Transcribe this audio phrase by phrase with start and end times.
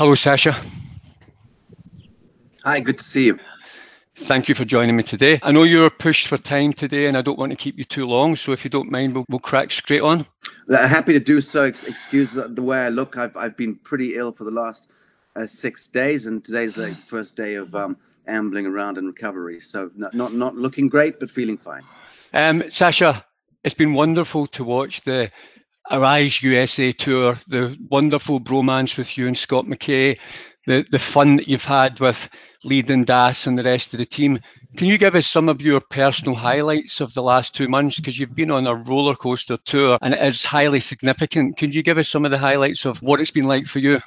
[0.00, 0.56] Hello, Sacha.
[2.64, 3.38] Hi, good to see you.
[4.14, 5.38] Thank you for joining me today.
[5.42, 8.06] I know you're pushed for time today, and I don't want to keep you too
[8.06, 8.34] long.
[8.34, 10.24] So, if you don't mind, we'll, we'll crack straight on.
[10.70, 11.64] Happy to do so.
[11.64, 13.18] Excuse the way I look.
[13.18, 14.90] I've, I've been pretty ill for the last
[15.36, 19.60] uh, six days, and today's the first day of um, ambling around and recovery.
[19.60, 21.82] So, not, not, not looking great, but feeling fine.
[22.32, 23.22] Um, Sacha,
[23.64, 25.30] it's been wonderful to watch the
[25.90, 30.18] Arise USA tour, the wonderful bromance with you and Scott McKay,
[30.66, 32.28] the, the fun that you've had with
[32.64, 34.38] Lee Dundas and the rest of the team.
[34.76, 37.98] Can you give us some of your personal highlights of the last two months?
[37.98, 41.56] Because you've been on a roller coaster tour and it is highly significant.
[41.56, 43.98] Can you give us some of the highlights of what it's been like for you?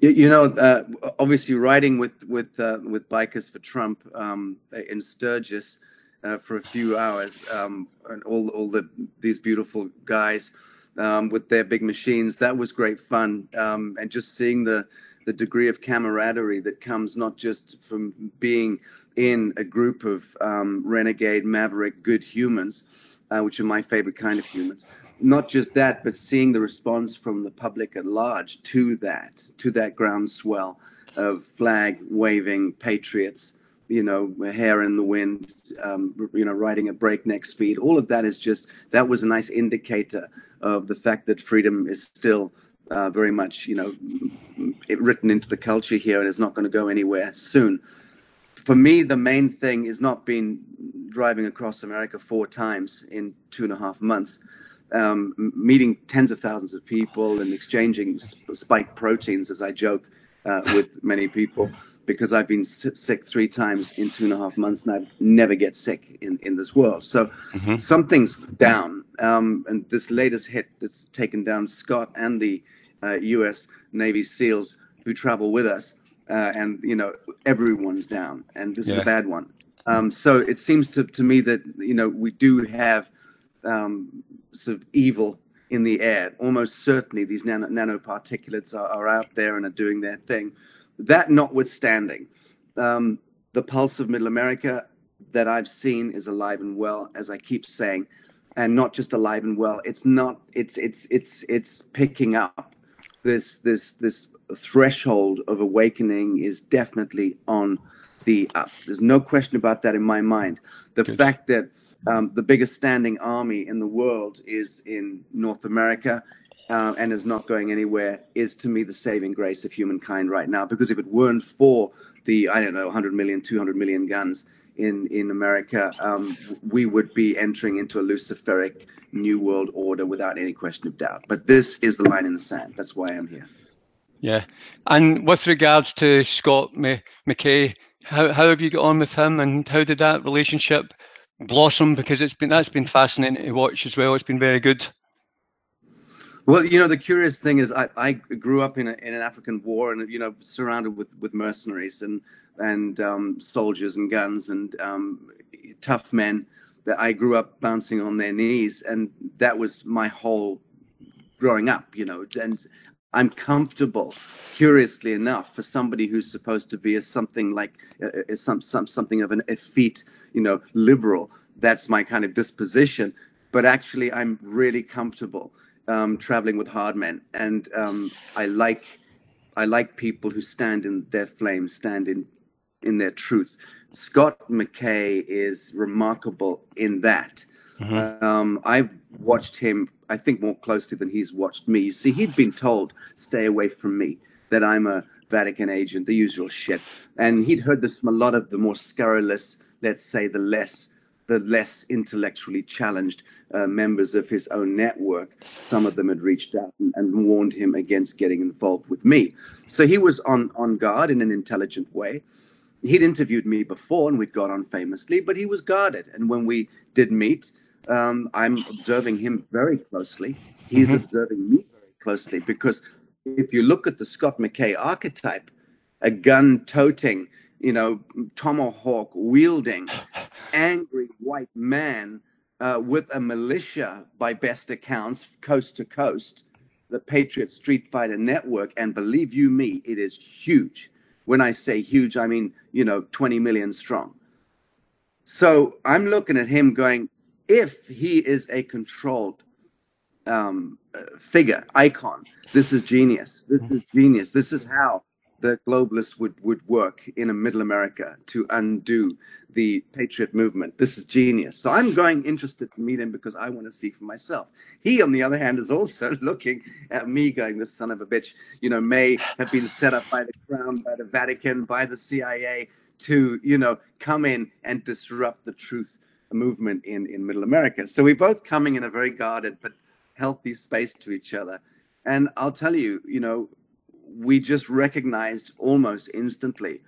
[0.00, 0.84] You know, uh,
[1.18, 5.78] obviously riding with with uh, with bikers for Trump um, in Sturgis
[6.24, 8.88] uh, for a few hours, um, and all all the
[9.20, 10.52] these beautiful guys
[10.96, 12.36] um, with their big machines.
[12.36, 14.86] That was great fun, um, and just seeing the
[15.26, 18.80] the degree of camaraderie that comes not just from being
[19.16, 22.84] in a group of um, renegade, maverick, good humans,
[23.30, 24.86] uh, which are my favorite kind of humans.
[25.20, 29.70] Not just that, but seeing the response from the public at large to that, to
[29.72, 30.78] that groundswell
[31.16, 33.57] of flag waving patriots
[33.88, 37.78] you know, hair in the wind, um, you know, riding at breakneck speed.
[37.78, 40.28] All of that is just that was a nice indicator
[40.60, 42.52] of the fact that freedom is still
[42.90, 43.94] uh, very much, you know,
[44.98, 47.80] written into the culture here and is not going to go anywhere soon.
[48.56, 50.60] For me, the main thing is not being
[51.08, 54.40] driving across America four times in two and a half months.
[54.92, 60.04] Um, meeting tens of thousands of people and exchanging spike proteins, as I joke
[60.46, 61.70] uh, with many people
[62.08, 65.54] because I've been sick three times in two and a half months, and I never
[65.54, 67.04] get sick in, in this world.
[67.04, 67.76] So mm-hmm.
[67.76, 69.04] something's down.
[69.20, 72.62] Um, and this latest hit that's taken down Scott and the
[73.02, 73.68] uh, U.S.
[73.92, 75.94] Navy SEALs who travel with us,
[76.30, 77.12] uh, and you know
[77.46, 78.94] everyone's down, and this yeah.
[78.94, 79.52] is a bad one.
[79.86, 83.10] Um, so it seems to, to me that you know we do have
[83.64, 85.38] um, sort of evil
[85.70, 86.34] in the air.
[86.38, 90.52] Almost certainly, these nano, nanoparticulates are, are out there and are doing their thing.
[90.98, 92.26] That notwithstanding,
[92.76, 93.18] um,
[93.52, 94.86] the pulse of Middle America
[95.32, 98.06] that I've seen is alive and well, as I keep saying,
[98.56, 99.80] and not just alive and well.
[99.84, 100.40] It's not.
[100.52, 102.74] It's it's it's it's picking up.
[103.22, 107.78] This this this threshold of awakening is definitely on
[108.24, 108.70] the up.
[108.86, 110.60] There's no question about that in my mind.
[110.94, 111.16] The Good.
[111.16, 111.70] fact that
[112.06, 116.22] um, the biggest standing army in the world is in North America
[116.68, 120.48] uh, and is not going anywhere is to me the saving grace of humankind right
[120.48, 120.64] now.
[120.64, 121.90] Because if it weren't for
[122.24, 124.44] the, I don't know, 100 million, 200 million guns
[124.76, 126.36] in, in America, um,
[126.68, 131.24] we would be entering into a Luciferic new world order without any question of doubt.
[131.28, 132.74] But this is the line in the sand.
[132.76, 133.48] That's why I'm here.
[134.20, 134.44] Yeah.
[134.86, 137.74] And with regards to Scott McKay,
[138.04, 140.92] how, how have you got on with him and how did that relationship
[141.40, 141.94] blossom?
[141.94, 144.14] Because it's been that's been fascinating to watch as well.
[144.14, 144.86] It's been very good.
[146.48, 149.20] Well, you know, the curious thing is, I, I grew up in, a, in an
[149.20, 152.22] African war, and you know, surrounded with, with mercenaries and
[152.56, 155.28] and um, soldiers and guns and um,
[155.82, 156.46] tough men.
[156.86, 160.58] That I grew up bouncing on their knees, and that was my whole
[161.38, 161.94] growing up.
[161.94, 162.58] You know, and
[163.12, 164.14] I'm comfortable,
[164.54, 168.86] curiously enough, for somebody who's supposed to be a something like a, a, some, some
[168.86, 170.02] something of an effete,
[170.32, 171.30] you know, liberal.
[171.58, 173.12] That's my kind of disposition.
[173.52, 175.52] But actually, I'm really comfortable
[175.88, 178.98] um, traveling with hard men, and um, I like
[179.56, 182.26] I like people who stand in their flame, stand in
[182.82, 183.56] in their truth.
[183.92, 187.44] Scott McKay is remarkable in that.
[187.80, 188.24] Mm-hmm.
[188.24, 191.80] Um, I've watched him, I think, more closely than he's watched me.
[191.80, 194.18] You see, he'd been told, "Stay away from me,"
[194.50, 196.80] that I'm a Vatican agent, the usual shit,
[197.16, 200.90] and he'd heard this from a lot of the more scurrilous, let's say, the less
[201.28, 203.22] the less intellectually challenged
[203.54, 205.36] uh, members of his own network.
[205.58, 209.34] Some of them had reached out and, and, warned him against getting involved with me.
[209.66, 212.22] So he was on, on guard in an intelligent way.
[212.82, 216.10] He'd interviewed me before and we'd got on famously, but he was guarded.
[216.14, 217.52] And when we did meet,
[217.88, 220.34] um, I'm observing him very closely.
[220.68, 221.04] He's mm-hmm.
[221.04, 222.80] observing me very closely because
[223.24, 225.50] if you look at the Scott McKay archetype,
[226.00, 227.28] a gun toting,
[227.60, 228.00] you know,
[228.34, 229.88] tomahawk wielding,
[230.52, 232.20] angry white man
[232.60, 236.44] uh, with a militia, by best accounts, coast to coast,
[236.90, 238.72] the Patriot Street Fighter Network.
[238.76, 240.90] And believe you me, it is huge.
[241.24, 244.14] When I say huge, I mean, you know, 20 million strong.
[245.24, 247.10] So I'm looking at him going,
[247.48, 249.42] if he is a controlled
[250.28, 250.78] um,
[251.18, 252.24] figure, icon.
[252.52, 253.44] This is genius.
[253.48, 254.30] This is genius.
[254.30, 255.02] This is how
[255.40, 259.16] the globalists would would work in a middle America to undo
[259.52, 260.76] the patriot movement.
[260.78, 261.58] This is genius.
[261.58, 264.50] So I'm going interested to meet him because I want to see for myself.
[264.80, 268.06] He, on the other hand, is also looking at me going, this son of a
[268.06, 271.86] bitch, you know, may have been set up by the crown, by the Vatican, by
[271.86, 272.68] the CIA
[272.98, 275.98] to, you know, come in and disrupt the truth
[276.32, 277.86] movement in, in middle America.
[277.86, 279.72] So we're both coming in a very guarded but
[280.14, 281.60] healthy space to each other.
[282.04, 283.48] And I'll tell you, you know,
[284.16, 286.80] we just recognized almost instantly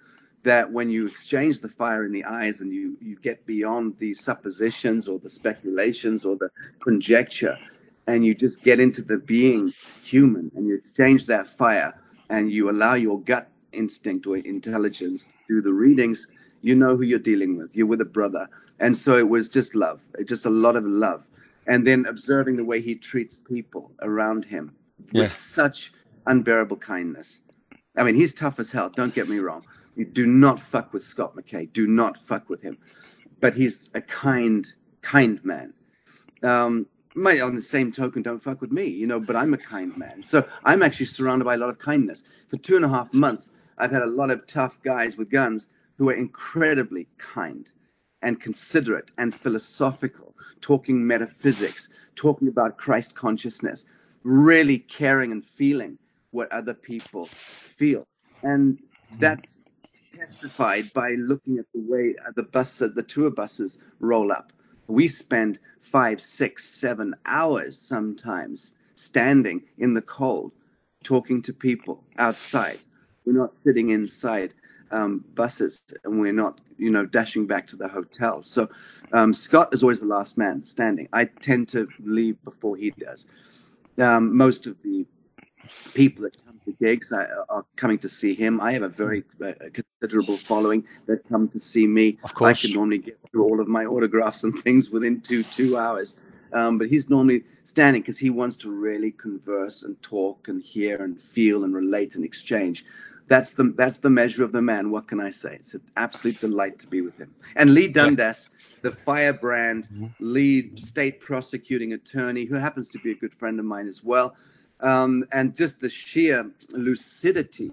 [0.42, 4.14] that when you exchange the fire in the eyes and you you get beyond the
[4.14, 6.50] suppositions or the speculations or the
[6.80, 7.58] conjecture
[8.06, 9.72] and you just get into the being
[10.02, 12.00] human and you exchange that fire
[12.30, 16.26] and you allow your gut instinct or intelligence to do the readings
[16.62, 17.76] you know who you're dealing with.
[17.76, 18.48] You're with a brother.
[18.78, 21.28] And so it was just love just a lot of love.
[21.66, 24.74] And then observing the way he treats people around him
[25.12, 25.22] yeah.
[25.22, 25.92] with such
[26.30, 27.40] unbearable kindness
[27.96, 29.64] i mean he's tough as hell don't get me wrong
[29.96, 31.72] you do not fuck with Scott McKay.
[31.72, 32.78] Do not fuck with him.
[33.40, 34.66] But he's a kind,
[35.02, 35.74] kind man.
[36.42, 39.58] Um, my, on the same token, don't fuck with me, you know, but I'm a
[39.58, 40.22] kind man.
[40.22, 42.22] So I'm actually surrounded by a lot of kindness.
[42.48, 45.68] For two and a half months, I've had a lot of tough guys with guns
[45.98, 47.68] who are incredibly kind
[48.22, 53.86] and considerate and philosophical, talking metaphysics, talking about Christ consciousness,
[54.22, 55.98] really caring and feeling
[56.30, 58.06] what other people feel.
[58.42, 58.78] And
[59.18, 59.62] that's
[60.12, 64.52] testified by looking at the way the bus, the tour buses roll up.
[64.86, 70.52] We spend five, six, seven hours sometimes standing in the cold,
[71.04, 72.80] talking to people outside.
[73.24, 74.54] We're not sitting inside
[74.90, 78.42] um, buses, and we're not, you know, dashing back to the hotel.
[78.42, 78.68] So
[79.12, 81.08] um, Scott is always the last man standing.
[81.12, 83.26] I tend to leave before he does.
[83.98, 85.06] Um, most of the
[85.94, 88.60] people that come to gigs are coming to see him.
[88.60, 92.18] I have a very uh, considerable following that come to see me.
[92.24, 92.58] Of course.
[92.58, 96.18] I can normally get through all of my autographs and things within two two hours.
[96.52, 101.02] Um, but he's normally standing because he wants to really converse and talk and hear
[101.02, 102.84] and feel and relate and exchange.
[103.28, 104.90] That's the that's the measure of the man.
[104.90, 105.54] What can I say?
[105.54, 107.32] It's an absolute delight to be with him.
[107.54, 108.50] And Lee Dundas,
[108.82, 110.06] the firebrand mm-hmm.
[110.18, 114.34] lead state prosecuting attorney, who happens to be a good friend of mine as well
[114.82, 117.72] um, and just the sheer lucidity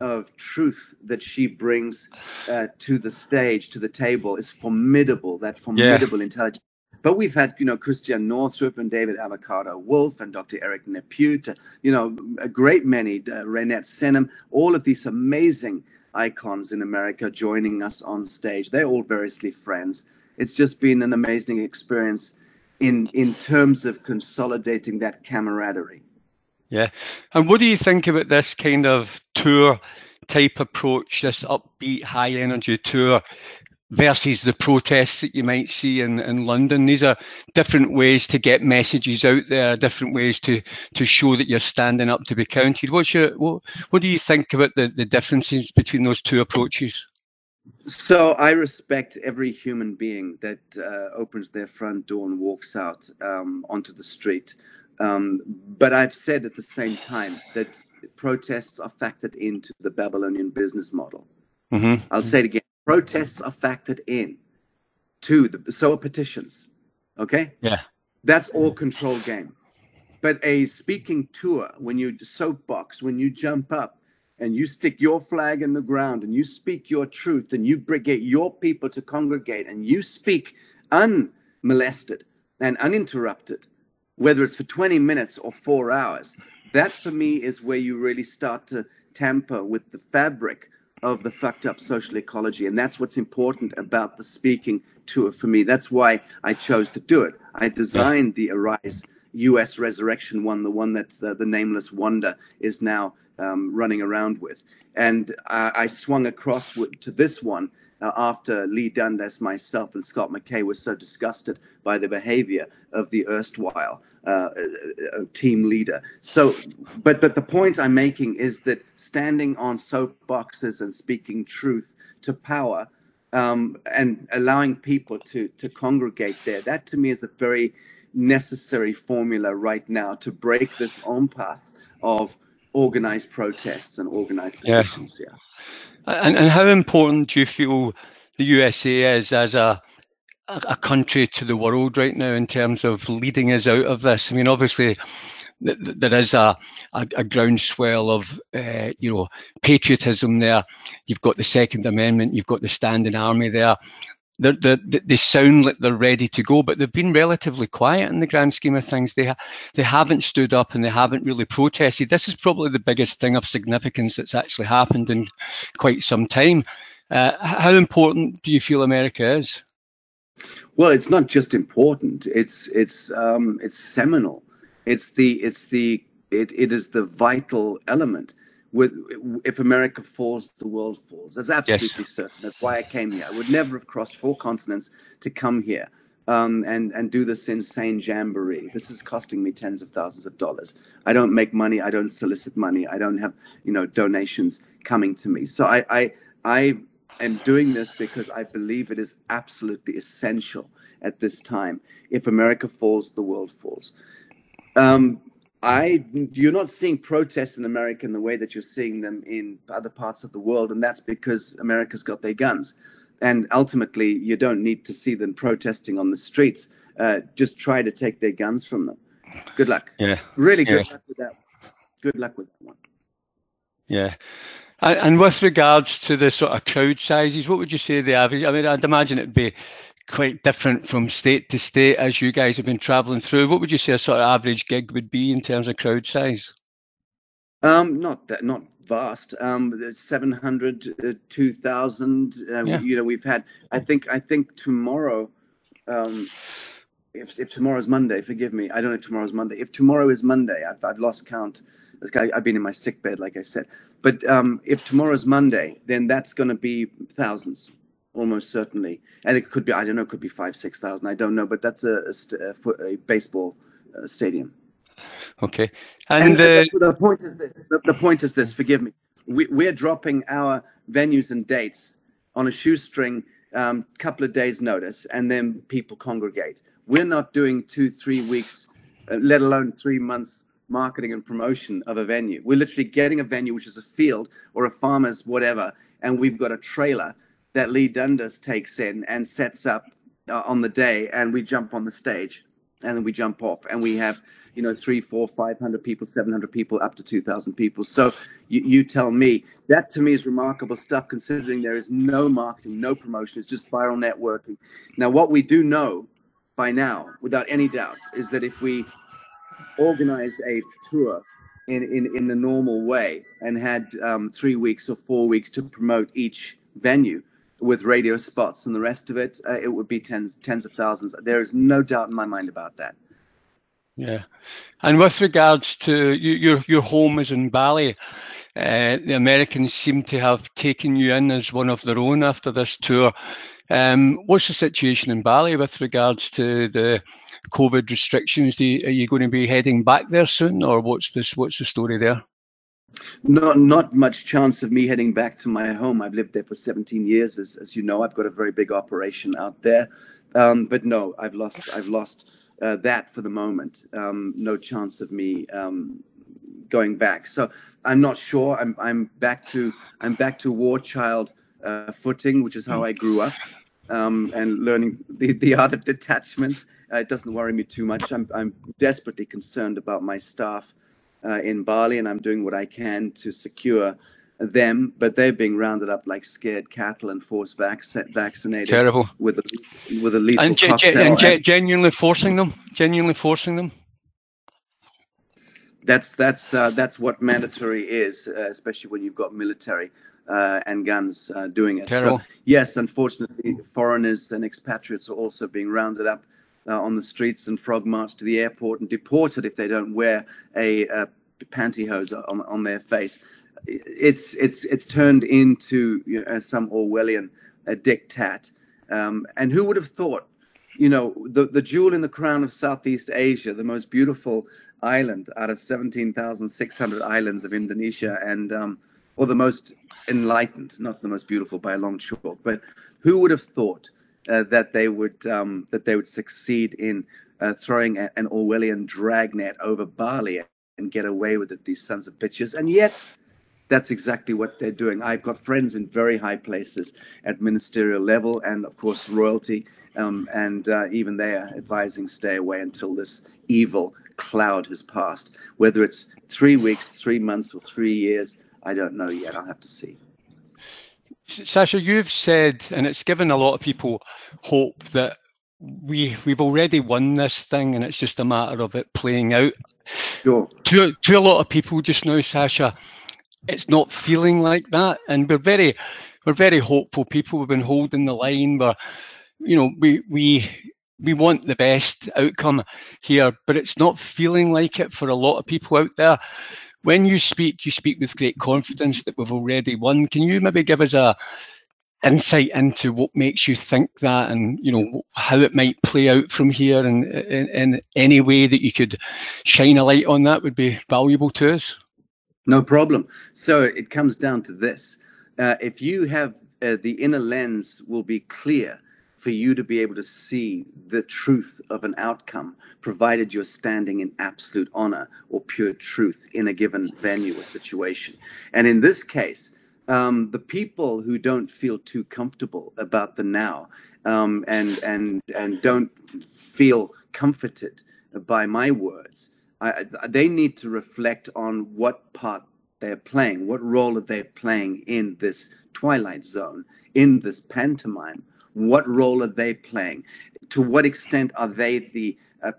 [0.00, 2.08] of truth that she brings
[2.48, 5.38] uh, to the stage, to the table, is formidable.
[5.38, 6.24] That formidable yeah.
[6.24, 6.64] intelligence.
[7.02, 10.62] But we've had, you know, Christiane Northrup and David Avocado Wolf and Dr.
[10.62, 11.48] Eric Nepute,
[11.82, 15.84] you know, a great many, uh, Reinette Senum, all of these amazing
[16.14, 18.70] icons in America joining us on stage.
[18.70, 20.10] They're all variously friends.
[20.38, 22.36] It's just been an amazing experience
[22.80, 26.02] in in terms of consolidating that camaraderie.
[26.70, 26.90] Yeah.
[27.34, 29.80] And what do you think about this kind of tour
[30.26, 33.22] type approach, this upbeat, high energy tour
[33.90, 36.84] versus the protests that you might see in, in London?
[36.84, 37.16] These are
[37.54, 40.60] different ways to get messages out there, different ways to
[40.94, 42.90] to show that you're standing up to be counted.
[42.90, 47.06] What's your what, what do you think about the, the differences between those two approaches?
[47.86, 53.08] So I respect every human being that uh, opens their front door and walks out
[53.22, 54.54] um, onto the street.
[55.00, 55.40] Um,
[55.78, 57.82] but I've said at the same time that
[58.16, 61.26] protests are factored into the Babylonian business model.
[61.72, 62.04] Mm-hmm.
[62.10, 64.38] I'll say it again: protests are factored in
[65.22, 66.68] to the so are petitions.
[67.18, 67.54] Okay.
[67.60, 67.80] Yeah.
[68.24, 69.54] That's all control game.
[70.20, 74.00] But a speaking tour, when you soapbox, when you jump up
[74.40, 77.76] and you stick your flag in the ground and you speak your truth and you
[77.78, 80.54] get your people to congregate and you speak
[80.90, 82.24] unmolested
[82.60, 83.66] and uninterrupted
[84.18, 86.36] whether it's for 20 minutes or four hours.
[86.72, 88.84] That for me is where you really start to
[89.14, 90.70] tamper with the fabric
[91.02, 92.66] of the fucked up social ecology.
[92.66, 95.62] And that's what's important about the speaking tour for me.
[95.62, 97.34] That's why I chose to do it.
[97.54, 102.82] I designed the Arise US Resurrection one, the one that the, the Nameless Wonder is
[102.82, 104.64] now um, running around with.
[104.96, 110.30] And I, I swung across to this one uh, after Lee Dundas, myself, and Scott
[110.30, 116.02] McKay were so disgusted by the behavior of the erstwhile uh, uh, uh, team leader.
[116.20, 116.54] So,
[117.02, 122.32] but but the point I'm making is that standing on soapboxes and speaking truth to
[122.32, 122.88] power
[123.32, 127.72] um, and allowing people to to congregate there, that to me is a very
[128.14, 132.36] necessary formula right now to break this impasse of
[132.72, 135.20] organized protests and organized petitions.
[135.20, 135.28] Yeah.
[135.30, 135.36] yeah.
[136.08, 137.92] And, and how important do you feel
[138.36, 139.82] the USA is as a
[140.48, 144.32] a, country to the world right now in terms of leading us out of this.
[144.32, 144.96] I mean, obviously,
[145.60, 146.56] there is a,
[146.94, 149.28] a, a groundswell of uh, you know
[149.62, 150.64] patriotism there.
[151.06, 152.34] You've got the Second Amendment.
[152.34, 153.76] You've got the standing army there.
[154.38, 158.20] They're, they're, they sound like they're ready to go, but they've been relatively quiet in
[158.20, 159.14] the grand scheme of things.
[159.14, 159.36] They ha-
[159.74, 162.10] they haven't stood up and they haven't really protested.
[162.10, 165.28] This is probably the biggest thing of significance that's actually happened in
[165.76, 166.62] quite some time.
[167.10, 169.62] Uh, how important do you feel America is?
[170.76, 174.44] Well, it's not just important; it's it's um, it's seminal.
[174.86, 178.34] It's the it's the it, it is the vital element.
[178.72, 178.94] With
[179.44, 181.34] if America falls, the world falls.
[181.34, 182.08] That's absolutely yes.
[182.08, 182.36] certain.
[182.42, 183.26] That's why I came here.
[183.26, 185.88] I would never have crossed four continents to come here.
[186.26, 188.68] Um, and and do this insane jamboree.
[188.74, 190.74] This is costing me tens of thousands of dollars.
[191.06, 191.80] I don't make money.
[191.80, 192.86] I don't solicit money.
[192.86, 193.32] I don't have
[193.64, 195.46] you know donations coming to me.
[195.46, 196.12] So I I
[196.44, 196.78] I
[197.20, 200.68] am doing this because I believe it is absolutely essential
[201.02, 201.80] at this time.
[202.10, 203.92] If America falls, the world falls.
[204.76, 205.20] Um,
[205.62, 209.58] I you're not seeing protests in America in the way that you're seeing them in
[209.68, 212.74] other parts of the world, and that's because America's got their guns.
[213.20, 216.68] And ultimately, you don't need to see them protesting on the streets.
[216.98, 218.96] Uh, just try to take their guns from them.
[219.56, 219.92] Good luck.
[219.98, 220.18] Yeah.
[220.36, 220.92] Really good yeah.
[220.92, 221.32] luck with that.
[222.00, 222.76] Good luck with that one.
[223.88, 224.14] Yeah.
[224.80, 228.44] And with regards to the sort of crowd sizes, what would you say the average?
[228.44, 229.52] I mean, I'd imagine it'd be
[230.08, 233.48] quite different from state to state as you guys have been traveling through.
[233.48, 236.06] What would you say a sort of average gig would be in terms of crowd
[236.06, 236.52] size?
[237.62, 239.34] Um, not that, not vast.
[239.40, 242.34] Um, 700, uh, 2000.
[242.50, 242.80] Uh, yeah.
[242.80, 245.30] You know, we've had, I think, I think tomorrow,
[245.86, 246.28] um,
[247.14, 249.56] if, if tomorrow's Monday, forgive me, I don't know if tomorrow's Monday.
[249.56, 251.62] If tomorrow is Monday, I've, I've lost count
[252.00, 253.66] this guy, I've been in my sick bed, like I said.
[254.02, 257.70] But um, if tomorrow's Monday, then that's going to be thousands,
[258.18, 259.00] almost certainly.
[259.24, 261.06] And it could be, I don't know, it could be five, six thousand.
[261.06, 262.02] I don't know, but that's a,
[262.40, 263.56] a, a baseball
[263.96, 264.52] uh, stadium.
[265.42, 265.70] Okay.
[266.08, 267.52] And, and uh, the, point is this.
[267.70, 268.52] The, the, point is this.
[268.52, 268.92] Forgive me.
[269.26, 271.98] We, we're dropping our venues and dates
[272.34, 273.22] on a shoestring,
[273.54, 276.62] um, couple of days' notice, and then people congregate.
[276.86, 278.66] We're not doing two, three weeks,
[279.10, 282.42] uh, let alone three months marketing and promotion of a venue.
[282.44, 285.72] We're literally getting a venue, which is a field or a farmer's whatever,
[286.02, 287.14] and we've got a trailer
[287.54, 289.84] that Lee Dundas takes in and sets up
[290.28, 292.44] uh, on the day, and we jump on the stage,
[292.82, 294.22] and then we jump off, and we have
[294.54, 297.84] you know three, four, five hundred people, seven hundred people, up to two thousand people.
[297.84, 298.12] So
[298.48, 302.80] you, you tell me that to me is remarkable stuff, considering there is no marketing,
[302.80, 303.38] no promotion.
[303.40, 304.56] It's just viral networking.
[304.96, 306.06] Now, what we do know
[306.56, 308.84] by now, without any doubt, is that if we
[309.78, 311.22] organized a tour
[311.68, 315.62] in, in, in the normal way and had um, three weeks or four weeks to
[315.62, 317.22] promote each venue
[317.60, 320.72] with radio spots and the rest of it, uh, it would be tens tens of
[320.72, 321.14] thousands.
[321.22, 322.94] There is no doubt in my mind about that.
[323.96, 324.22] Yeah,
[324.82, 327.96] and with regards to you, your your home is in Bali.
[328.56, 332.50] Uh, the Americans seem to have taken you in as one of their own after
[332.50, 333.12] this tour.
[333.70, 337.00] Um, what's the situation in Bali with regards to the
[337.52, 338.58] COVID restrictions?
[338.58, 341.36] You, are you going to be heading back there soon, or what's this?
[341.36, 342.24] What's the story there?
[343.22, 346.00] Not not much chance of me heading back to my home.
[346.02, 348.02] I've lived there for 17 years, as, as you know.
[348.02, 349.88] I've got a very big operation out there,
[350.34, 352.28] um, but no, I've lost I've lost
[352.62, 353.86] uh, that for the moment.
[353.92, 356.02] Um, no chance of me um,
[356.68, 357.26] going back.
[357.26, 357.50] So
[357.84, 358.58] I'm not sure.
[358.58, 362.92] I'm I'm back to I'm back to war child uh, footing, which is how I
[362.92, 363.34] grew up
[363.90, 366.64] um, and learning the, the art of detachment.
[366.92, 368.12] Uh, it doesn't worry me too much.
[368.12, 370.74] I'm, I'm desperately concerned about my staff
[371.24, 373.96] uh, in Bali, and I'm doing what I can to secure
[374.38, 377.82] them, but they're being rounded up like scared cattle and forced vac-
[378.12, 378.68] vaccinated.
[378.68, 379.08] Terrible.
[379.18, 383.56] With a, with a lethal and, ge- ge- and ge- genuinely forcing them, genuinely forcing
[383.56, 383.72] them.
[385.84, 389.90] That's that's uh, that's what mandatory is, uh, especially when you've got military
[390.28, 391.88] uh, and guns uh, doing it.
[391.88, 392.18] Terrible.
[392.18, 396.24] So yes, unfortunately, foreigners and expatriates are also being rounded up
[396.68, 399.94] uh, on the streets and frog marched to the airport and deported if they don't
[399.94, 401.08] wear a, a
[401.46, 403.18] pantyhose on, on their face.
[403.66, 407.30] It's it's it's turned into you know, some Orwellian
[407.66, 408.52] uh, diktat.
[408.90, 410.26] Um, and who would have thought?
[410.78, 414.46] You know, the, the jewel in the crown of Southeast Asia, the most beautiful
[414.80, 418.78] island out of 17,600 islands of Indonesia, and um,
[419.16, 419.74] or the most
[420.06, 422.38] enlightened, not the most beautiful by a long chalk.
[422.44, 422.60] But
[423.00, 423.90] who would have thought
[424.28, 427.04] that they would um, that they would succeed in
[427.40, 430.42] uh, throwing a, an Orwellian dragnet over Bali
[430.78, 431.64] and get away with it?
[431.64, 433.06] These sons of bitches, and yet,
[433.68, 435.02] that's exactly what they're doing.
[435.02, 436.94] I've got friends in very high places
[437.24, 439.66] at ministerial level and, of course, royalty.
[439.96, 445.36] Um, and uh, even they are advising stay away until this evil cloud has passed.
[445.56, 449.36] Whether it's three weeks, three months, or three years, I don't know yet.
[449.36, 449.98] I'll have to see.
[451.28, 454.02] Sacha, you've said, and it's given a lot of people
[454.42, 455.18] hope that
[455.60, 459.52] we we've already won this thing, and it's just a matter of it playing out.
[459.84, 460.48] Sure.
[460.64, 462.74] To to a lot of people just now, Sacha,
[463.46, 465.74] it's not feeling like that, and we're very
[466.24, 467.38] we're very hopeful people.
[467.38, 468.58] We've been holding the line.
[468.58, 468.74] We're,
[469.40, 470.48] you know, we we
[471.00, 472.64] we want the best outcome
[473.02, 476.18] here, but it's not feeling like it for a lot of people out there.
[476.82, 480.06] When you speak, you speak with great confidence that we've already won.
[480.06, 481.16] Can you maybe give us a
[482.04, 486.30] insight into what makes you think that and you know how it might play out
[486.30, 488.94] from here and in, any way that you could
[489.44, 491.74] shine a light on that would be valuable to us
[492.48, 493.06] no problem.
[493.34, 494.96] So it comes down to this.
[495.38, 498.80] Uh, if you have uh, the inner lens will be clear
[499.18, 504.00] for you to be able to see the truth of an outcome, provided you're standing
[504.00, 508.16] in absolute honor or pure truth in a given venue or situation.
[508.54, 509.50] And in this case,
[509.88, 513.68] um, the people who don't feel too comfortable about the now
[514.04, 515.90] um, and and and don't
[516.22, 517.82] feel comforted
[518.26, 522.44] by my words I, they need to reflect on what part
[522.80, 528.22] they're playing, what role are they playing in this twilight zone, in this pantomime.
[528.58, 530.04] What role are they playing?
[530.50, 532.52] To what extent are they the uh,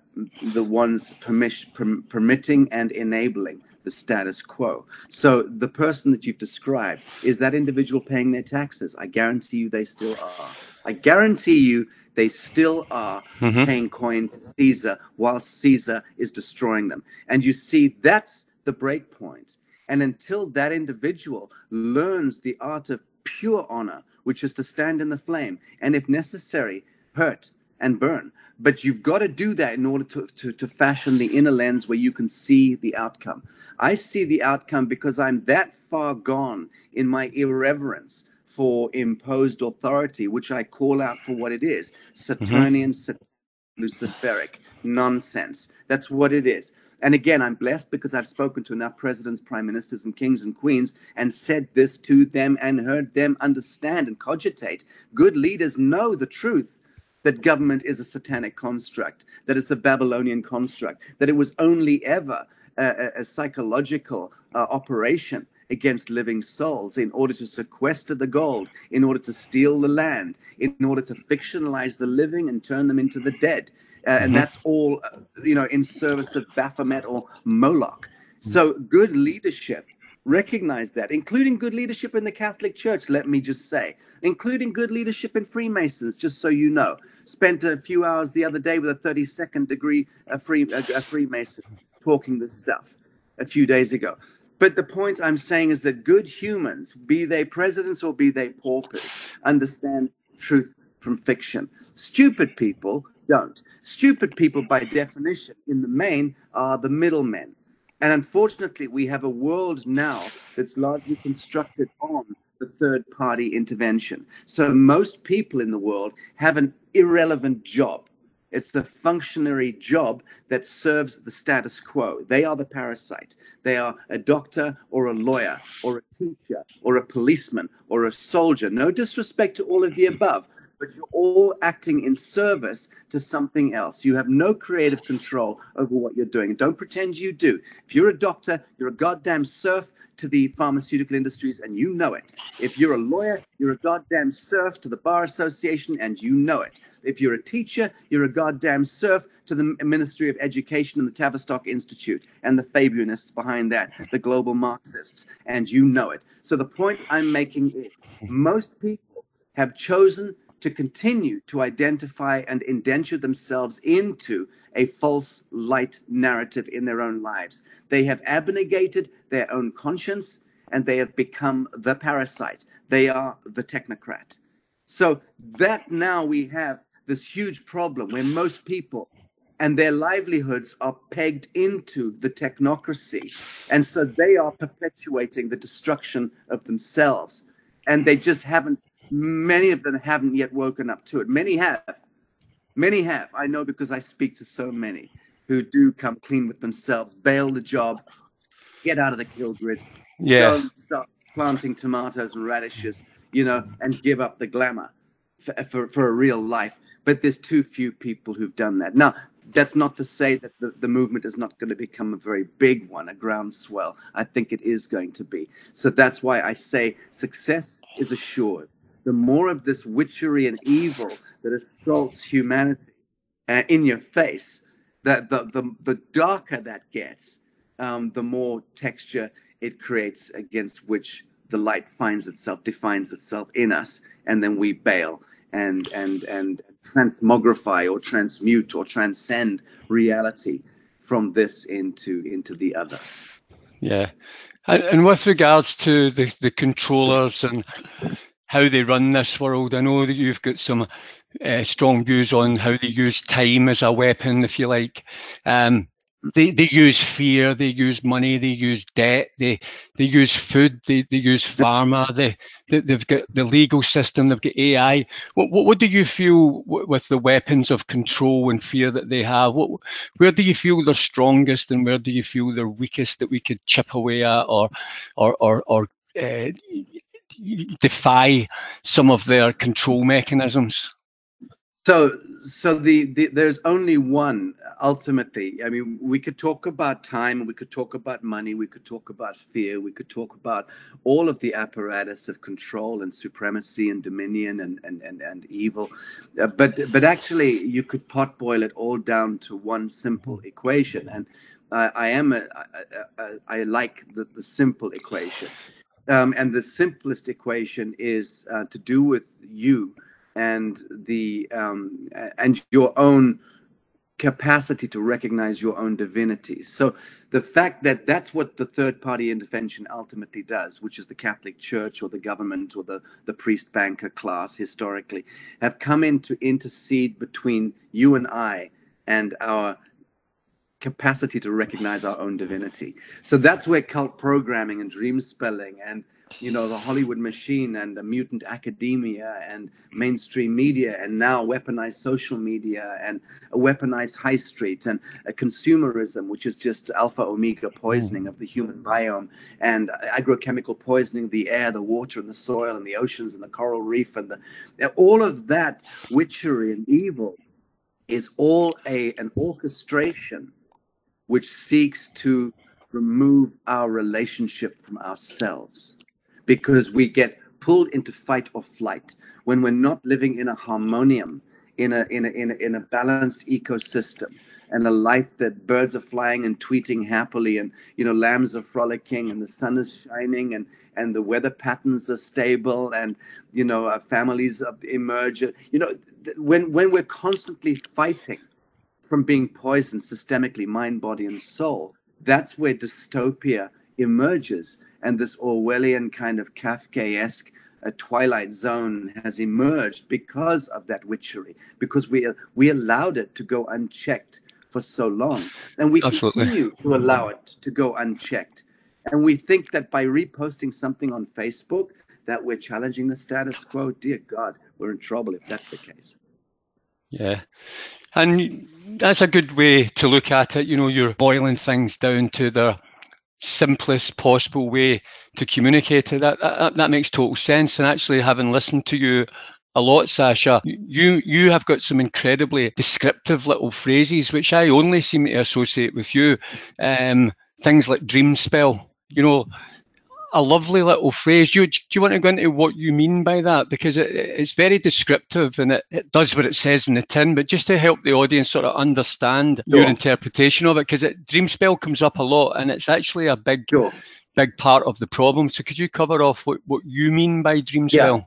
[0.53, 4.85] the ones permis- per- permitting and enabling the status quo?
[5.09, 8.95] So the person that you've described is that individual paying their taxes.
[8.97, 10.49] I guarantee you, they still are.
[10.85, 13.65] I guarantee you they still are mm-hmm.
[13.65, 17.03] paying coin to Caesar while Caesar is destroying them.
[17.27, 19.57] And you see, that's the break point.
[19.89, 23.01] And until that individual learns the art of
[23.39, 26.83] pure honor, which is to stand in the flame, and if necessary,
[27.13, 28.31] hurt and burn.
[28.59, 31.87] But you've got to do that in order to, to, to fashion the inner lens
[31.87, 33.43] where you can see the outcome.
[33.79, 40.27] I see the outcome because I'm that far gone in my irreverence for imposed authority,
[40.27, 43.83] which I call out for what it is Saturnian, mm-hmm.
[43.83, 45.71] Luciferic nonsense.
[45.87, 46.73] That's what it is.
[47.01, 50.55] And again, I'm blessed because I've spoken to enough presidents, prime ministers, and kings and
[50.55, 54.83] queens and said this to them and heard them understand and cogitate.
[55.13, 56.77] Good leaders know the truth
[57.23, 62.03] that government is a satanic construct, that it's a Babylonian construct, that it was only
[62.05, 62.45] ever
[62.77, 69.03] a, a psychological uh, operation against living souls in order to sequester the gold, in
[69.03, 73.19] order to steal the land, in order to fictionalize the living and turn them into
[73.19, 73.69] the dead.
[74.05, 74.33] Uh, and mm-hmm.
[74.35, 78.09] that's all, uh, you know, in service of Baphomet or Moloch.
[78.41, 79.85] So good leadership
[80.25, 84.91] recognize that, including good leadership in the Catholic Church, let me just say, including good
[84.91, 86.97] leadership in Freemasons, just so you know.
[87.25, 91.01] Spent a few hours the other day with a 32nd degree a free, a, a
[91.01, 91.63] Freemason
[92.01, 92.95] talking this stuff
[93.39, 94.17] a few days ago.
[94.59, 98.49] But the point I'm saying is that good humans, be they presidents or be they
[98.49, 101.69] paupers, understand truth from fiction.
[101.95, 103.61] Stupid people don't.
[103.83, 107.55] Stupid people, by definition, in the main, are the middlemen.
[108.01, 112.25] And unfortunately, we have a world now that's largely constructed on
[112.59, 114.25] the third party intervention.
[114.45, 118.09] So most people in the world have an irrelevant job.
[118.51, 122.23] It's the functionary job that serves the status quo.
[122.27, 123.35] They are the parasite.
[123.63, 128.11] They are a doctor or a lawyer or a teacher or a policeman or a
[128.11, 128.69] soldier.
[128.71, 130.47] No disrespect to all of the above,
[130.79, 134.05] but you're all acting in service to something else.
[134.05, 136.55] You have no creative control over what you're doing.
[136.55, 137.59] Don't pretend you do.
[137.85, 142.13] If you're a doctor, you're a goddamn serf to the pharmaceutical industries, and you know
[142.13, 142.33] it.
[142.59, 146.61] If you're a lawyer, you're a goddamn serf to the Bar Association, and you know
[146.61, 146.79] it.
[147.03, 151.13] If you're a teacher, you're a goddamn serf to the Ministry of Education and the
[151.13, 156.23] Tavistock Institute and the Fabianists behind that, the global Marxists, and you know it.
[156.43, 157.91] So the point I'm making is
[158.27, 165.99] most people have chosen to continue to identify and indenture themselves into a false light
[166.07, 167.63] narrative in their own lives.
[167.89, 172.65] They have abnegated their own conscience and they have become the parasite.
[172.89, 174.37] They are the technocrat.
[174.85, 175.21] So
[175.57, 179.09] that now we have this huge problem where most people
[179.59, 183.33] and their livelihoods are pegged into the technocracy.
[183.69, 187.43] And so they are perpetuating the destruction of themselves.
[187.85, 188.79] And they just haven't
[189.11, 191.27] Many of them haven't yet woken up to it.
[191.29, 192.01] Many have.
[192.75, 193.29] Many have.
[193.35, 195.11] I know because I speak to so many
[195.47, 198.01] who do come clean with themselves, bail the job,
[198.83, 199.81] get out of the kill grid,
[200.19, 200.67] Yeah.
[200.77, 204.91] start planting tomatoes and radishes, you know, and give up the glamour
[205.39, 206.79] for, for, for a real life.
[207.05, 208.95] But there's too few people who've done that.
[208.95, 209.15] Now,
[209.51, 212.43] that's not to say that the, the movement is not going to become a very
[212.59, 213.97] big one, a groundswell.
[214.13, 215.49] I think it is going to be.
[215.73, 218.69] So that's why I say success is assured.
[219.09, 222.91] The more of this witchery and evil that assaults humanity
[223.47, 224.67] uh, in your face,
[225.03, 227.41] that the, the, the darker that gets,
[227.79, 233.71] um, the more texture it creates against which the light finds itself, defines itself in
[233.71, 236.61] us, and then we bail and and and
[236.93, 240.61] transmogrify or transmute or transcend reality
[240.99, 242.99] from this into into the other.
[243.79, 244.11] Yeah,
[244.67, 247.65] and, and with regards to the the controllers and
[248.49, 250.87] how they run this world, I know that you've got some
[251.43, 255.03] uh, strong views on how they use time as a weapon, if you like.
[255.45, 255.87] Um,
[256.35, 259.59] they, they use fear, they use money, they use debt, they
[259.97, 262.35] they use food, they, they use pharma, they,
[262.69, 265.05] they they've got the legal system, they've got AI.
[265.35, 269.23] What what, what do you feel with the weapons of control and fear that they
[269.23, 269.53] have?
[269.53, 269.79] What
[270.17, 273.39] where do you feel they're strongest, and where do you feel they're weakest that we
[273.39, 274.69] could chip away at, or
[275.15, 275.87] or or, or
[276.21, 276.49] uh,
[277.79, 278.47] defy
[278.83, 280.93] some of their control mechanisms?
[281.85, 285.63] So, so the, the there's only one ultimately.
[285.63, 289.09] I mean, we could talk about time, we could talk about money, we could talk
[289.09, 290.67] about fear, we could talk about
[291.03, 295.89] all of the apparatus of control and supremacy and dominion and and and, and evil.
[296.39, 301.09] Uh, but but actually, you could pot boil it all down to one simple equation,
[301.09, 301.25] and
[301.71, 302.65] uh, I am a, I,
[303.17, 305.47] I, I like the, the simple equation,
[306.09, 309.93] um, and the simplest equation is uh, to do with you
[310.35, 313.39] and the um, and your own
[314.19, 316.61] capacity to recognize your own divinity.
[316.61, 316.93] So
[317.31, 321.57] the fact that that's what the third party intervention ultimately does, which is the Catholic
[321.57, 325.25] Church or the government or the, the priest banker class historically,
[325.61, 328.71] have come in to intercede between you and I
[329.07, 329.77] and our
[330.79, 332.95] capacity to recognize our own divinity.
[333.21, 336.03] So that's where cult programming and dream spelling and
[336.39, 341.95] you know the Hollywood machine and the mutant academia and mainstream media and now weaponized
[341.95, 343.19] social media and
[343.51, 348.45] a weaponized high street and a consumerism which is just alpha omega poisoning of the
[348.45, 349.27] human biome
[349.59, 353.49] and agrochemical poisoning the air the water and the soil and the oceans and the
[353.49, 357.35] coral reef and the all of that witchery and evil
[358.07, 360.51] is all a an orchestration
[361.29, 362.51] which seeks to
[362.91, 365.95] remove our relationship from ourselves.
[366.45, 371.41] Because we get pulled into fight or flight when we're not living in a harmonium,
[371.77, 374.33] in a in a in a, in a balanced ecosystem
[374.71, 378.63] and a life that birds are flying and tweeting happily and you know lambs are
[378.63, 380.65] frolicking and the sun is shining and
[380.97, 383.15] and the weather patterns are stable and
[383.53, 385.93] you know our families emerge you know
[386.37, 388.39] when when we're constantly fighting
[389.09, 396.11] from being poisoned systemically mind body and soul that's where dystopia emerges and this Orwellian
[396.11, 397.51] kind of Kafkaesque
[397.85, 403.43] uh, twilight zone has emerged because of that witchery, because we we allowed it to
[403.43, 405.41] go unchecked for so long,
[405.77, 406.43] and we Absolutely.
[406.43, 408.65] continue to allow it to go unchecked.
[409.05, 411.91] And we think that by reposting something on Facebook,
[412.25, 413.91] that we're challenging the status quo.
[413.91, 416.15] Dear God, we're in trouble if that's the case.
[417.09, 417.41] Yeah.
[418.15, 418.67] And
[418.99, 420.67] that's a good way to look at it.
[420.67, 422.77] You know, you're boiling things down to the
[423.39, 425.01] simplest possible way
[425.37, 426.21] to communicate it.
[426.21, 427.79] That, that, that makes total sense.
[427.79, 429.25] And actually, having listened to you
[429.75, 434.99] a lot, Sacha, you you have got some incredibly descriptive little phrases which I only
[434.99, 436.37] seem to associate with you.
[436.79, 438.89] Um, things like dream spell.
[439.09, 439.45] You know,
[440.33, 441.51] a lovely little phrase.
[441.51, 443.69] Do you, do you want to go into what you mean by that?
[443.69, 447.35] Because it, it's very descriptive and it, it does what it says in the tin,
[447.35, 449.79] but just to help the audience sort of understand sure.
[449.79, 453.35] your interpretation of it, because dream spell comes up a lot and it's actually a
[453.35, 453.91] big, sure.
[454.35, 455.49] big part of the problem.
[455.49, 458.17] So could you cover off what, what you mean by dream spell?
[458.17, 458.23] Yeah.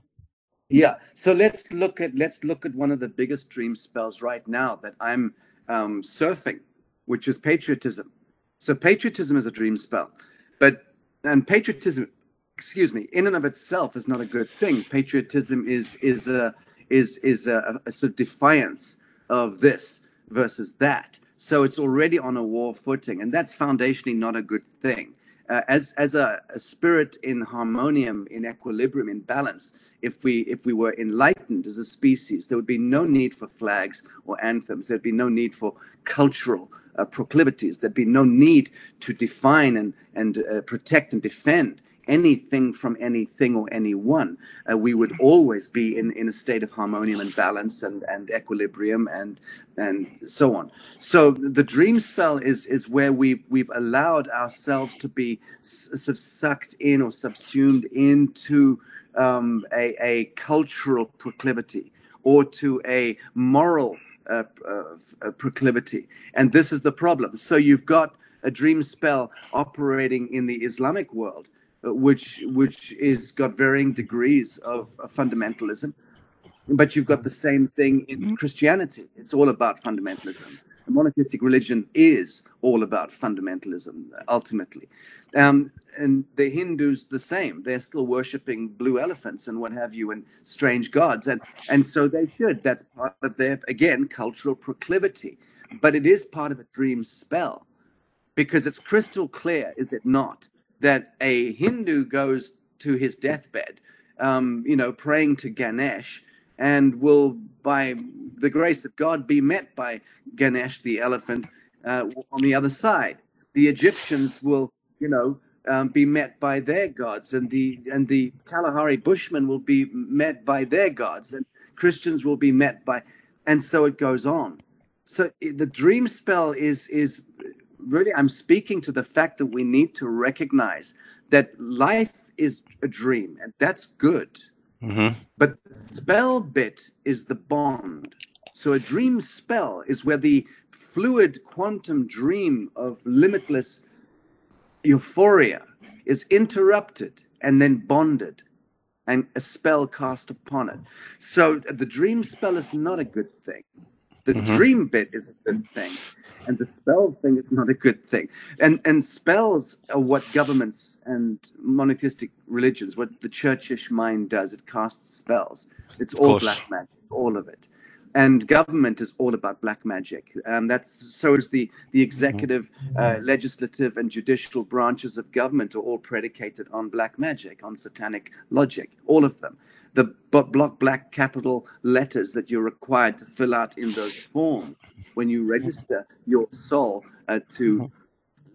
[0.68, 0.94] Yeah.
[1.12, 4.76] So let's look at let's look at one of the biggest dream spells right now
[4.76, 5.34] that I'm
[5.68, 6.60] um, surfing,
[7.04, 8.10] which is patriotism.
[8.58, 10.10] So patriotism is a dream spell,
[10.58, 10.91] but
[11.24, 12.08] and patriotism
[12.56, 16.54] excuse me in and of itself is not a good thing patriotism is is a
[16.90, 22.37] is is a, a sort of defiance of this versus that so it's already on
[22.37, 25.14] a war footing and that's foundationally not a good thing
[25.48, 29.72] uh, as as a, a, spirit in harmonium, in equilibrium, in balance.
[30.02, 33.46] If we if we were enlightened as a species, there would be no need for
[33.46, 34.88] flags or anthems.
[34.88, 37.78] There'd be no need for cultural uh, proclivities.
[37.78, 43.54] There'd be no need to define and and uh, protect and defend anything from anything
[43.54, 44.36] or anyone.
[44.70, 48.30] Uh, we would always be in, in a state of harmonium and balance and, and
[48.30, 49.40] equilibrium and
[49.76, 50.70] and so on.
[50.98, 56.18] So the dream spell is is where we we've allowed ourselves to be sort of
[56.18, 58.80] sucked in or subsumed into
[59.16, 63.96] um, a, a cultural proclivity or to a moral
[64.29, 66.09] uh, uh, proclivity.
[66.35, 67.37] And this is the problem.
[67.37, 71.48] So you've got a dream spell operating in the Islamic world
[71.83, 75.92] which which is got varying degrees of, of fundamentalism.
[76.68, 78.35] But you've got the same thing in mm-hmm.
[78.35, 79.07] Christianity.
[79.16, 80.59] It's all about fundamentalism.
[80.86, 84.88] The monotheistic religion is all about fundamentalism ultimately.
[85.34, 87.62] Um, and the Hindus the same.
[87.62, 92.08] They're still worshiping blue elephants and what have you, and strange gods, and and so
[92.08, 92.62] they should.
[92.62, 95.38] That's part of their again cultural proclivity,
[95.80, 97.66] but it is part of a dream spell,
[98.34, 100.48] because it's crystal clear, is it not,
[100.80, 103.80] that a Hindu goes to his deathbed,
[104.18, 106.24] um, you know, praying to Ganesh,
[106.62, 107.96] and will, by
[108.37, 110.01] the grace of God, be met by
[110.37, 111.48] Ganesh, the elephant,
[111.85, 113.18] uh, on the other side.
[113.55, 118.33] The Egyptians will, you know, um, be met by their gods, and the and the
[118.44, 121.44] Kalahari Bushmen will be met by their gods, and
[121.75, 123.03] Christians will be met by,
[123.44, 124.61] and so it goes on.
[125.05, 127.22] So the dream spell is is
[127.79, 130.94] really i'm speaking to the fact that we need to recognize
[131.31, 134.38] that life is a dream and that's good
[134.82, 135.08] mm-hmm.
[135.38, 138.14] but spell bit is the bond
[138.54, 143.80] so a dream spell is where the fluid quantum dream of limitless
[144.84, 145.62] euphoria
[146.06, 148.42] is interrupted and then bonded
[149.06, 150.78] and a spell cast upon it
[151.18, 153.62] so the dream spell is not a good thing
[154.24, 154.56] the mm-hmm.
[154.56, 155.92] dream bit is a good thing
[156.46, 158.28] and the spell thing is not a good thing.
[158.61, 164.52] And and spells are what governments and monotheistic religions, what the churchish mind does.
[164.52, 165.66] It casts spells.
[165.98, 167.68] It's all black magic, all of it.
[168.14, 170.37] And government is all about black magic.
[170.44, 175.81] Um, that's so is the the executive, uh, legislative, and judicial branches of government are
[175.81, 179.57] all predicated on black magic, on satanic logic, all of them
[179.94, 184.74] the block black capital letters that you're required to fill out in those forms
[185.14, 187.86] when you register your soul uh, to mm-hmm.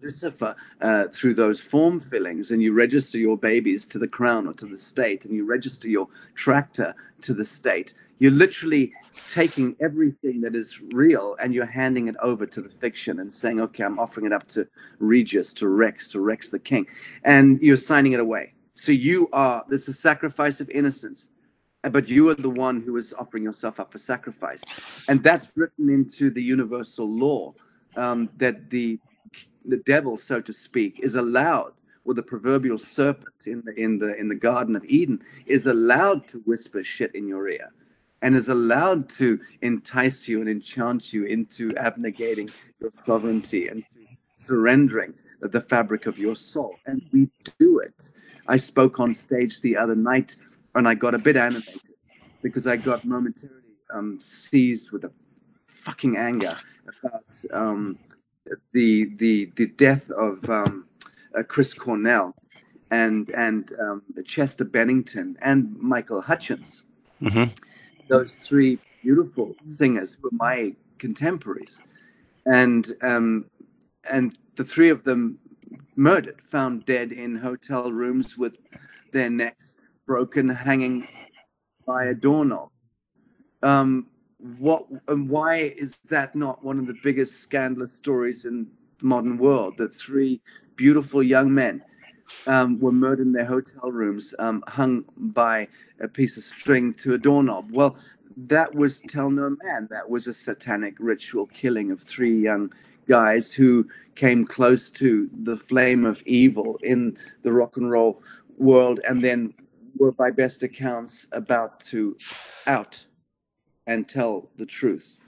[0.02, 4.52] Lucifer uh, through those form fillings, and you register your babies to the crown or
[4.54, 7.94] to the state, and you register your tractor to the state.
[8.18, 8.92] You're literally
[9.28, 13.60] taking everything that is real and you're handing it over to the fiction and saying,
[13.60, 14.66] okay, I'm offering it up to
[14.98, 16.86] Regis, to Rex, to Rex the King,
[17.24, 18.54] and you're signing it away.
[18.74, 21.28] So you are, this is sacrifice of innocence,
[21.82, 24.64] but you are the one who is offering yourself up for sacrifice.
[25.08, 27.54] And that's written into the universal law
[27.96, 28.98] um, that the,
[29.64, 31.72] the devil, so to speak, is allowed,
[32.04, 36.26] or the proverbial serpent in the, in, the, in the Garden of Eden is allowed
[36.28, 37.70] to whisper shit in your ear
[38.22, 43.84] and is allowed to entice you and enchant you into abnegating your sovereignty and
[44.34, 46.74] surrendering the fabric of your soul.
[46.86, 47.28] And we
[47.60, 48.10] do it.
[48.48, 50.34] I spoke on stage the other night
[50.78, 51.80] and I got a bit animated
[52.40, 53.56] because I got momentarily
[53.92, 55.12] um, seized with a
[55.68, 57.98] fucking anger about um,
[58.72, 60.86] the the the death of um,
[61.36, 62.34] uh, Chris Cornell
[62.90, 66.84] and and um, Chester Bennington and Michael Hutchence.
[67.20, 67.52] Mm-hmm.
[68.08, 71.82] Those three beautiful singers who are my contemporaries,
[72.46, 73.46] and um,
[74.10, 75.38] and the three of them
[75.96, 78.58] murdered, found dead in hotel rooms with
[79.12, 79.74] their necks
[80.08, 81.06] broken, hanging
[81.86, 82.70] by a doorknob.
[83.62, 84.06] Um,
[84.58, 88.66] what and why is that not one of the biggest scandalous stories in
[88.98, 89.74] the modern world?
[89.76, 90.40] That three
[90.76, 91.82] beautiful young men
[92.46, 95.68] um, were murdered in their hotel rooms, um, hung by
[96.00, 97.70] a piece of string to a doorknob.
[97.70, 97.96] Well,
[98.36, 99.88] that was tell no man.
[99.90, 102.72] That was a satanic ritual killing of three young
[103.06, 108.22] guys who came close to the flame of evil in the rock and roll
[108.58, 109.54] world and then
[109.98, 112.16] were by best accounts about to
[112.66, 113.04] out
[113.86, 115.20] and tell the truth.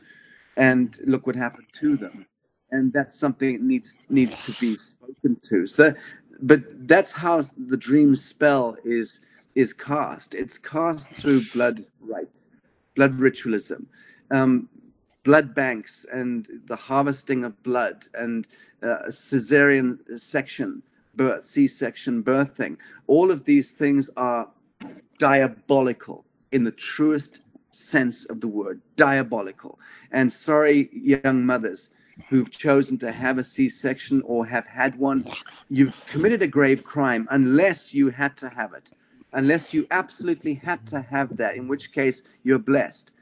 [0.56, 2.26] And look what happened to them.
[2.70, 5.66] And that's something that needs needs to be spoken to.
[5.66, 5.96] So that,
[6.40, 9.20] but that's how the dream spell is
[9.54, 10.35] is cast.
[10.35, 12.28] It's cast through blood rite
[12.94, 13.88] blood ritualism
[14.30, 14.68] um,
[15.22, 18.46] blood banks and the harvesting of blood and
[18.83, 20.83] uh, cesarean section
[21.14, 24.48] birth, C-section birthing, all of these things are
[25.20, 29.78] diabolical in the truest sense of the word, diabolical.
[30.11, 31.90] And sorry, young mothers
[32.28, 35.30] who've chosen to have a C-section or have had one,
[35.68, 38.90] you've committed a grave crime unless you had to have it,
[39.33, 43.12] unless you absolutely had to have that, in which case you're blessed,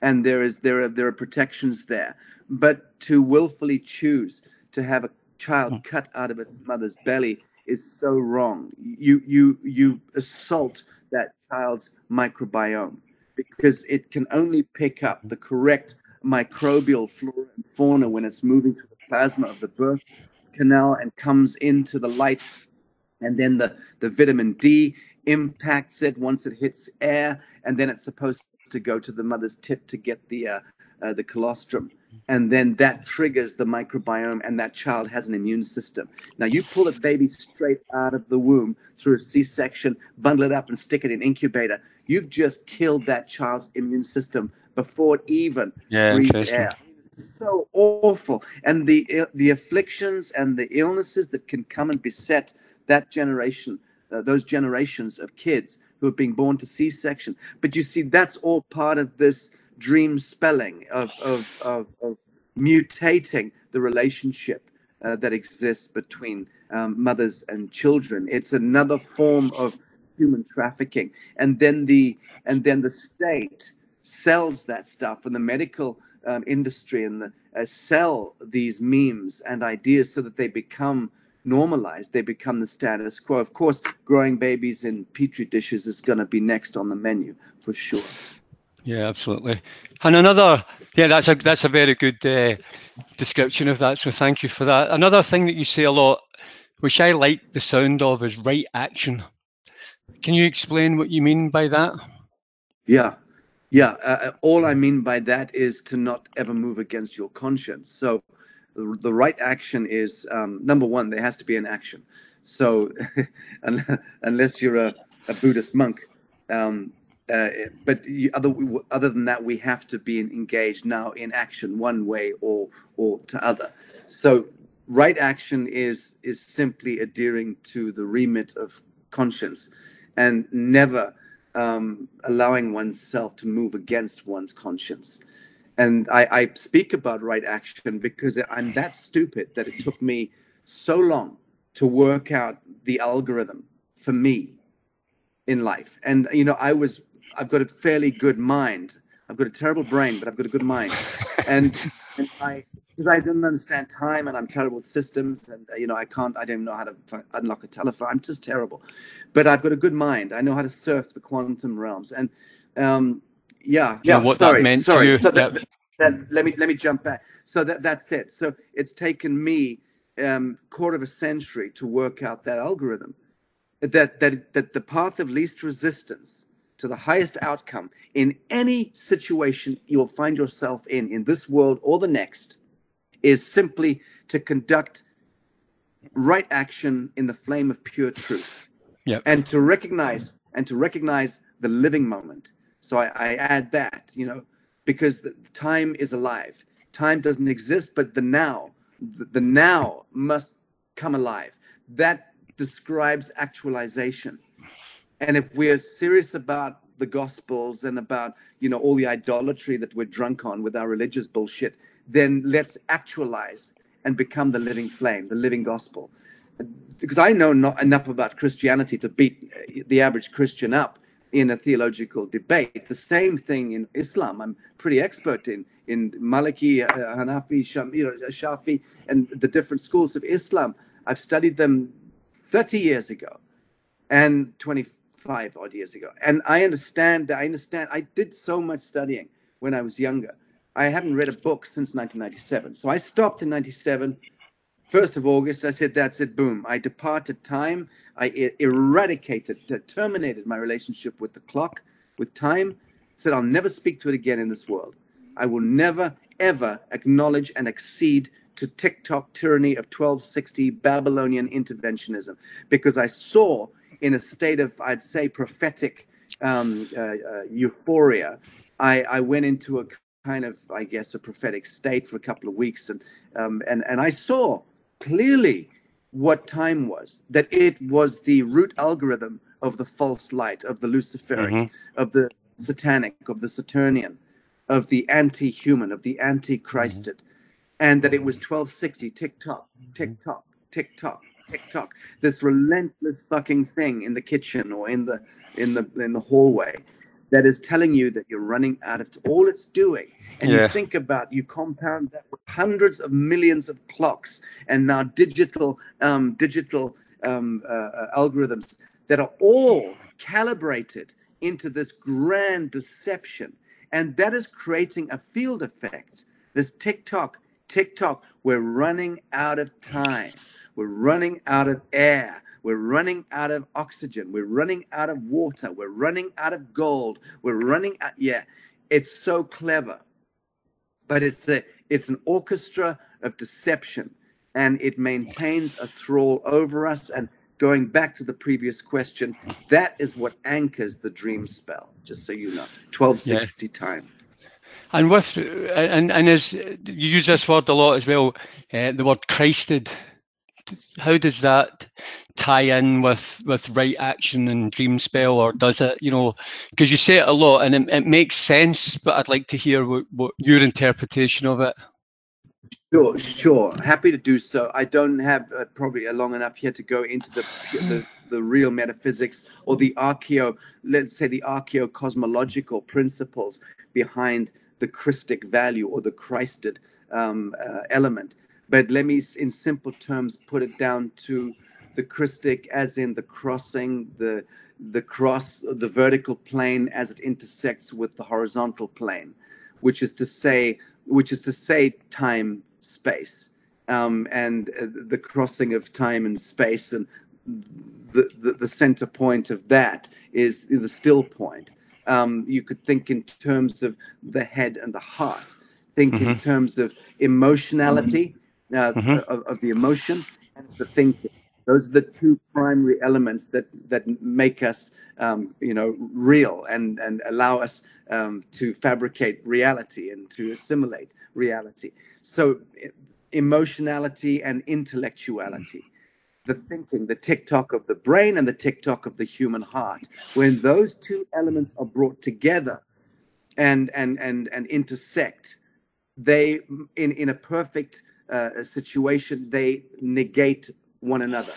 [0.00, 2.16] and there is there are there are protections there.
[2.48, 4.42] But to willfully choose
[4.72, 8.70] to have a child cut out of its mother's belly is so wrong.
[8.80, 12.96] You you you assault that child's microbiome
[13.36, 18.74] because it can only pick up the correct microbial flora and fauna when it's moving
[18.74, 20.02] through the plasma of the birth
[20.52, 22.50] canal and comes into the light.
[23.20, 24.94] And then the, the vitamin d
[25.26, 29.54] impacts it once it hits air and then it's supposed to go to the mother's
[29.54, 30.60] tip to get the uh,
[31.02, 31.90] uh, the colostrum
[32.28, 36.08] and then that triggers the microbiome and that child has an immune system.
[36.38, 40.52] Now you pull a baby straight out of the womb through a c-section bundle it
[40.52, 41.80] up and stick it in incubator.
[42.06, 46.74] You've just killed that child's immune system before it even yeah, breathed air.
[47.36, 48.44] so awful.
[48.64, 52.52] And the the afflictions and the illnesses that can come and beset
[52.86, 53.78] that generation
[54.12, 57.36] uh, those generations of kids who are being born to c-section.
[57.60, 62.16] But you see that's all part of this dream spelling of, of, of, of
[62.58, 64.70] mutating the relationship
[65.04, 68.28] uh, that exists between um, mothers and children.
[68.30, 69.78] It's another form of
[70.16, 75.98] human trafficking, and then the and then the state sells that stuff, and the medical
[76.26, 81.10] um, industry and the uh, sell these memes and ideas so that they become
[81.44, 82.12] normalized.
[82.12, 83.38] They become the status quo.
[83.38, 87.34] Of course, growing babies in petri dishes is going to be next on the menu
[87.58, 88.02] for sure.
[88.84, 89.60] Yeah, absolutely.
[90.02, 90.64] And another,
[90.94, 92.56] yeah, that's a that's a very good uh,
[93.16, 93.98] description of that.
[93.98, 94.90] So thank you for that.
[94.90, 96.20] Another thing that you say a lot,
[96.80, 99.22] which I like the sound of, is right action.
[100.22, 101.92] Can you explain what you mean by that?
[102.86, 103.14] Yeah,
[103.70, 103.94] yeah.
[104.02, 107.90] Uh, uh all I mean by that is to not ever move against your conscience.
[107.90, 108.22] So
[108.74, 111.10] the, the right action is um, number one.
[111.10, 112.02] There has to be an action.
[112.42, 112.90] So
[114.22, 114.94] unless you're a,
[115.28, 116.00] a Buddhist monk,
[116.48, 116.92] um,
[117.30, 117.50] uh,
[117.84, 118.54] but other
[118.90, 123.18] other than that, we have to be engaged now in action, one way or or
[123.26, 123.72] to other.
[124.06, 124.46] So,
[124.86, 129.70] right action is is simply adhering to the remit of conscience,
[130.16, 131.14] and never
[131.54, 135.20] um, allowing oneself to move against one's conscience.
[135.76, 140.32] And I, I speak about right action because I'm that stupid that it took me
[140.64, 141.36] so long
[141.74, 143.64] to work out the algorithm
[143.96, 144.54] for me
[145.46, 145.98] in life.
[146.02, 147.00] And you know, I was
[147.36, 148.98] I've got a fairly good mind.
[149.28, 150.92] I've got a terrible brain, but I've got a good mind.
[151.46, 151.76] And,
[152.18, 155.94] and I, because I don't understand time and I'm terrible with systems and, you know,
[155.94, 156.96] I can't, I don't know how to
[157.34, 158.08] unlock a telephone.
[158.10, 158.82] I'm just terrible.
[159.34, 160.32] But I've got a good mind.
[160.32, 162.12] I know how to surf the quantum realms.
[162.12, 162.30] And,
[162.76, 163.22] um,
[163.62, 165.06] yeah, yeah, what sorry, that meant sorry.
[165.06, 165.16] To you.
[165.18, 167.22] So that, that, that, let me, let me jump back.
[167.44, 168.32] So that, that's it.
[168.32, 169.80] So it's taken me,
[170.22, 173.14] um, quarter of a century to work out that algorithm
[173.80, 176.46] that, that, that the path of least resistance
[176.78, 181.98] to the highest outcome in any situation you'll find yourself in, in this world or
[181.98, 182.58] the next,
[183.22, 185.02] is simply to conduct
[186.14, 188.68] right action in the flame of pure truth.
[189.06, 189.22] Yep.
[189.26, 192.52] And to recognize and to recognize the living moment.
[192.80, 194.42] So I, I add that, you know,
[194.84, 196.64] because the, time is alive.
[196.92, 200.54] Time doesn't exist, but the now, the, the now must
[200.94, 201.58] come alive.
[201.88, 204.38] That describes actualization
[205.20, 209.94] and if we're serious about the gospels and about you know all the idolatry that
[209.94, 211.76] we're drunk on with our religious bullshit
[212.08, 216.10] then let's actualize and become the living flame the living gospel.
[216.98, 219.52] Because i know not enough about christianity to beat
[219.88, 220.98] the average christian up
[221.32, 222.86] in a theological debate.
[222.86, 224.40] The same thing in islam.
[224.40, 229.80] I'm pretty expert in in maliki uh, hanafi Sham, you know shafi and the different
[229.80, 230.74] schools of islam.
[231.06, 231.92] I've studied them
[232.50, 233.38] 30 years ago
[234.10, 234.86] and 20
[235.28, 236.08] five odd years ago.
[236.24, 240.34] And I understand that I understand I did so much studying when I was younger.
[240.74, 242.74] I haven't read a book since 1997.
[242.74, 244.16] So I stopped in 97.
[244.90, 246.64] 1st of August, I said, that's it, boom.
[246.66, 247.90] I departed time.
[248.16, 251.82] I eradicated, terminated my relationship with the clock,
[252.16, 252.74] with time.
[253.16, 254.94] Said, I'll never speak to it again in this world.
[255.36, 262.36] I will never, ever acknowledge and accede to TikTok tyranny of 1260 Babylonian interventionism
[262.70, 263.66] because I saw
[264.00, 266.08] in a state of, I'd say, prophetic
[266.40, 268.38] um, uh, uh, euphoria,
[268.78, 269.84] I, I went into a
[270.24, 273.02] kind of, I guess, a prophetic state for a couple of weeks, and
[273.36, 274.62] um, and and I saw
[275.00, 275.68] clearly
[276.10, 280.86] what time was, that it was the root algorithm of the false light, of the
[280.86, 282.00] Luciferic, mm-hmm.
[282.00, 284.18] of the satanic, of the Saturnian,
[284.68, 287.26] of the anti human, of the anti Christed, mm-hmm.
[287.80, 293.22] and that it was 1260, tick tock, tick tock, tick tock, tick tock, this relentless
[293.22, 295.20] fucking thing in the kitchen or in the
[295.56, 296.76] in the in the hallway
[297.30, 300.10] that is telling you that you're running out of t- all it's doing.
[300.40, 300.62] And yeah.
[300.62, 305.78] you think about you compound that with hundreds of millions of clocks and now digital
[306.00, 308.76] um, digital um, uh, uh algorithms
[309.08, 313.52] that are all calibrated into this grand deception.
[313.92, 316.24] And that is creating a field effect.
[316.54, 317.38] This tick-tock
[317.68, 320.32] tick-tock we're running out of time
[320.78, 324.32] we're running out of air we're running out of oxygen.
[324.32, 325.72] We're running out of water.
[325.72, 327.18] We're running out of gold.
[327.42, 328.12] We're running out.
[328.18, 328.42] Yeah,
[328.90, 330.00] it's so clever,
[331.06, 334.14] but it's a it's an orchestra of deception,
[334.54, 337.10] and it maintains a thrall over us.
[337.10, 339.36] And going back to the previous question,
[339.70, 341.94] that is what anchors the dream spell.
[342.04, 343.72] Just so you know, twelve sixty yeah.
[343.72, 344.08] time.
[344.92, 348.34] And with and and as you use this word a lot as well,
[348.74, 349.88] uh, the word Christed
[350.98, 351.86] how does that
[352.36, 356.34] tie in with with right action and dream spell or does it you know
[356.70, 359.56] because you say it a lot and it, it, makes sense but i'd like to
[359.56, 361.74] hear what, what your interpretation of it.
[362.92, 363.74] Sure sure.
[363.84, 364.70] Happy to do so.
[364.74, 368.42] I don't have uh, probably a long enough here to go into the the the
[368.42, 373.60] real metaphysics or the archeo let's say the archeo cosmological principles
[373.92, 376.78] behind the christic value or the christed
[377.10, 378.36] um, uh, element
[378.68, 381.54] but let me, in simple terms, put it down to
[381.96, 384.44] the Christic, as in the crossing, the
[384.92, 389.34] the cross, the vertical plane as it intersects with the horizontal plane,
[389.80, 393.50] which is to say, which is to say, time, space,
[393.88, 397.08] um, and uh, the crossing of time and space, and
[398.12, 401.74] the, the, the center point of that is the still point.
[402.06, 405.56] Um, you could think in terms of the head and the heart.
[405.96, 406.30] Think mm-hmm.
[406.30, 408.28] in terms of emotionality.
[408.28, 408.38] Mm-hmm
[408.74, 409.32] uh, mm-hmm.
[409.32, 410.24] of, of, the emotion
[410.56, 411.30] and the thinking.
[411.66, 416.98] Those are the two primary elements that that make us, um, you know, real and
[416.98, 421.92] and allow us um, to fabricate reality and to assimilate reality.
[422.22, 422.60] So,
[423.32, 425.84] emotionality and intellectuality.
[426.46, 430.08] The thinking, the tick-tock of the brain and the tick-tock of the human heart.
[430.32, 432.80] When those two elements are brought together
[433.58, 435.58] and and and and intersect,
[436.16, 436.60] they
[436.96, 440.70] in in a perfect uh, situation, they negate
[441.00, 441.52] one another.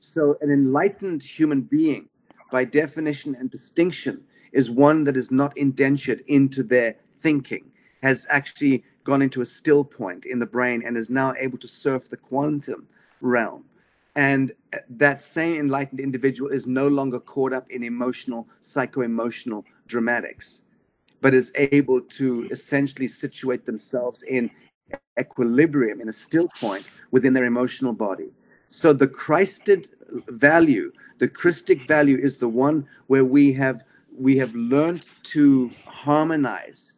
[0.00, 2.08] So, an enlightened human being,
[2.50, 7.70] by definition and distinction, is one that is not indentured into their thinking,
[8.02, 11.68] has actually gone into a still point in the brain and is now able to
[11.68, 12.86] surf the quantum
[13.20, 13.64] realm.
[14.16, 14.52] And
[14.90, 20.62] that same enlightened individual is no longer caught up in emotional, psycho emotional dramatics,
[21.20, 24.50] but is able to essentially situate themselves in
[25.18, 28.30] equilibrium, in a still point within their emotional body.
[28.68, 29.88] So the Christed
[30.28, 33.82] value, the Christic value is the one where we have
[34.16, 36.92] we have learned to harmonize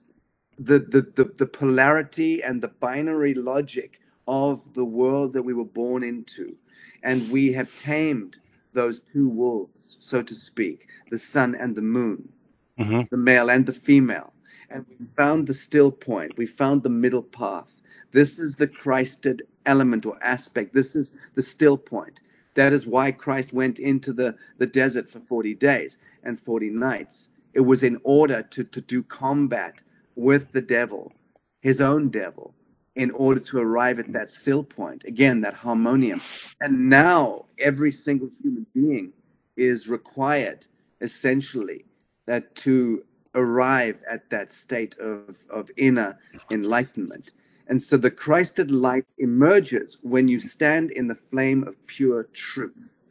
[0.58, 5.64] the, the, the, the polarity and the binary logic of the world that we were
[5.64, 6.56] born into.
[7.02, 8.36] And we have tamed
[8.72, 12.28] those two wolves, so to speak, the sun and the moon,
[12.78, 13.02] mm-hmm.
[13.10, 14.34] the male and the female
[14.70, 16.36] and we found the still point.
[16.36, 17.80] We found the middle path.
[18.12, 20.74] This is the Christed element or aspect.
[20.74, 22.20] This is the still point.
[22.54, 27.30] That is why Christ went into the, the desert for 40 days and 40 nights.
[27.52, 29.82] It was in order to, to do combat
[30.14, 31.12] with the devil,
[31.60, 32.54] his own devil,
[32.94, 35.04] in order to arrive at that still point.
[35.04, 36.22] Again, that harmonium.
[36.60, 39.12] And now every single human being
[39.56, 40.66] is required
[41.02, 41.84] essentially
[42.26, 43.04] that to
[43.36, 46.18] arrive at that state of, of inner
[46.50, 47.32] enlightenment.
[47.68, 53.02] And so the Christed light emerges when you stand in the flame of pure truth.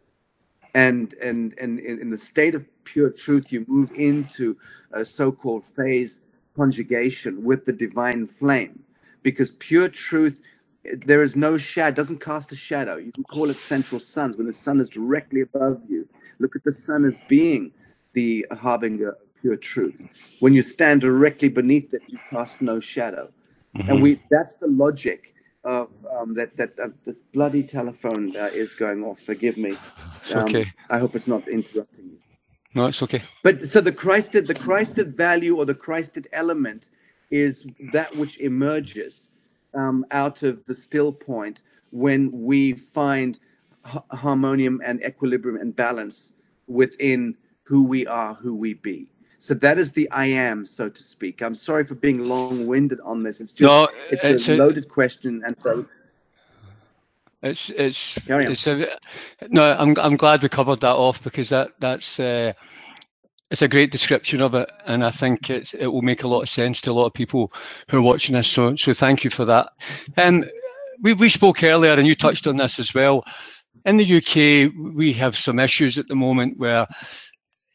[0.73, 4.57] And, and, and in the state of pure truth, you move into
[4.91, 6.21] a so called phase
[6.55, 8.84] conjugation with the divine flame.
[9.23, 10.41] Because pure truth,
[10.84, 12.97] there is no shadow, doesn't cast a shadow.
[12.97, 16.07] You can call it central suns when the sun is directly above you.
[16.39, 17.71] Look at the sun as being
[18.13, 20.08] the harbinger pure truth.
[20.39, 23.32] When you stand directly beneath it, you cast no shadow.
[23.78, 23.89] Mm-hmm.
[23.89, 28.74] And we that's the logic of um, that that uh, this bloody telephone uh, is
[28.74, 29.20] going off.
[29.20, 29.78] Forgive me.
[30.34, 30.66] Um, okay.
[30.89, 32.20] I hope it's not interrupting you.
[32.74, 33.22] No, it's okay.
[33.43, 36.89] But so the Christed the Christed value or the Christed element
[37.30, 39.32] is that which emerges
[39.76, 43.38] um, out of the still point when we find
[44.12, 46.34] harmonium and equilibrium and balance
[46.66, 47.36] within
[47.66, 49.10] who we are, who we be.
[49.38, 51.42] So that is the I am, so to speak.
[51.42, 53.40] I'm sorry for being long-winded on this.
[53.40, 55.86] It's just no, it's, it's, a, loaded question, and so
[57.42, 58.98] it's it's it's a
[59.50, 59.76] no.
[59.78, 62.54] I'm I'm glad we covered that off because that that's uh,
[63.52, 66.42] it's a great description of it, and I think it it will make a lot
[66.42, 67.54] of sense to a lot of people
[67.90, 68.48] who are watching this.
[68.48, 69.70] So so thank you for that.
[70.18, 70.46] Um,
[71.02, 73.24] we we spoke earlier, and you touched on this as well.
[73.86, 76.88] In the UK, we have some issues at the moment where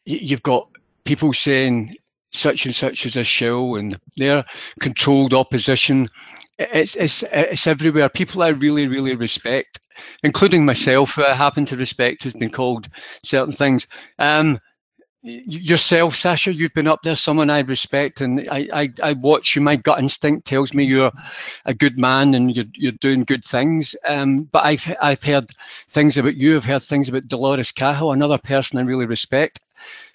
[0.05, 0.67] you've got
[1.05, 1.95] people saying
[2.31, 4.45] such and such is a shill and they're
[4.79, 6.07] controlled opposition.
[6.57, 8.09] It's, it's, it's everywhere.
[8.09, 9.79] People I really, really respect,
[10.23, 12.87] including myself, who I happen to respect, who's been called
[13.23, 13.87] certain things.
[14.19, 14.59] Um,
[15.23, 19.61] yourself, Sacha, you've been up there, someone I respect, and I, I, I watch you.
[19.61, 21.11] My gut instinct tells me you're
[21.65, 23.95] a good man and you're, you're doing good things.
[24.07, 26.55] Um, but I've, I've heard things about you.
[26.55, 29.59] I've heard things about Dolores Cahill, another person I really respect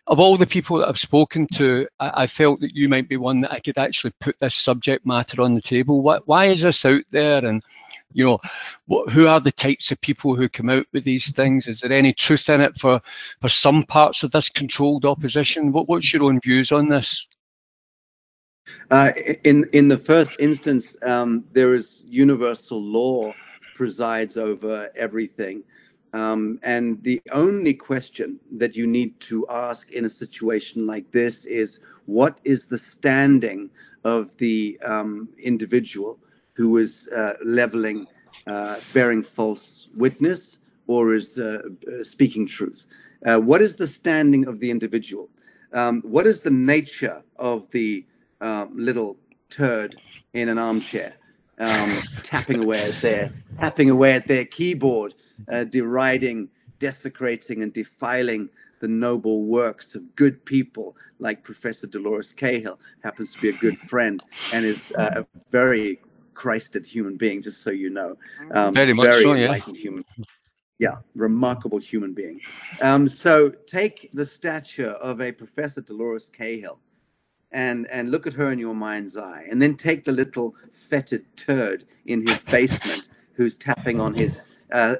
[0.08, 3.16] of all the people that I've spoken to, I, I, felt that you might be
[3.16, 6.00] one that I could actually put this subject matter on the table.
[6.00, 7.44] Why, why is this out there?
[7.44, 7.60] And,
[8.12, 8.38] you know,
[8.86, 11.66] what, who are the types of people who come out with these things?
[11.66, 13.00] Is there any truth in it for,
[13.40, 15.72] for some parts of this controlled opposition?
[15.72, 17.26] What, what's your own views on this?
[18.90, 19.12] Uh,
[19.44, 23.32] in in the first instance, um, there is universal law
[23.74, 25.62] presides over everything.
[26.12, 31.44] Um, and the only question that you need to ask in a situation like this
[31.44, 33.70] is what is the standing
[34.02, 36.18] of the um, individual
[36.56, 38.06] who is uh, leveling,
[38.46, 41.62] uh, bearing false witness, or is uh,
[42.02, 42.86] speaking truth?
[43.22, 45.28] What is the standing of the individual?
[45.72, 48.06] Um, what is the nature of the
[48.40, 49.16] um, little
[49.50, 49.96] turd
[50.32, 51.14] in an armchair?
[51.58, 55.14] um, tapping away at their tapping away at their keyboard,
[55.50, 56.48] uh, deriding,
[56.78, 58.48] desecrating, and defiling
[58.80, 63.78] the noble works of good people like Professor Dolores Cahill happens to be a good
[63.78, 65.98] friend and is uh, a very
[66.36, 67.42] Christed human being.
[67.42, 68.16] Just so you know,
[68.52, 69.44] um, very much very so, yeah.
[69.46, 70.04] enlightened human.
[70.78, 72.40] Yeah, remarkable human being.
[72.82, 76.78] Um, so take the stature of a Professor Dolores Cahill
[77.52, 81.24] and and look at her in your mind's eye and then take the little fetid
[81.36, 84.96] turd in his basement who's tapping on his uh,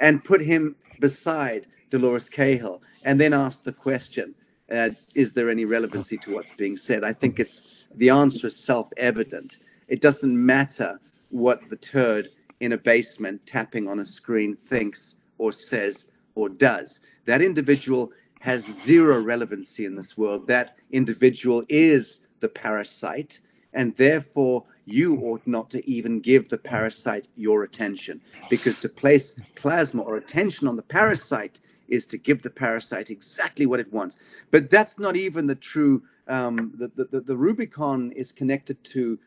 [0.00, 4.34] and put him beside Dolores Cahill and then ask the question
[4.70, 8.56] uh, is there any relevancy to what's being said i think it's the answer is
[8.56, 9.58] self-evident
[9.88, 12.30] it doesn't matter what the turd
[12.60, 18.12] in a basement tapping on a screen thinks or says or does that individual
[18.44, 20.46] has zero relevancy in this world.
[20.48, 23.40] That individual is the parasite,
[23.72, 28.20] and therefore you ought not to even give the parasite your attention.
[28.50, 33.64] Because to place plasma or attention on the parasite is to give the parasite exactly
[33.64, 34.18] what it wants.
[34.50, 39.18] But that's not even the true, um, the, the, the Rubicon is connected to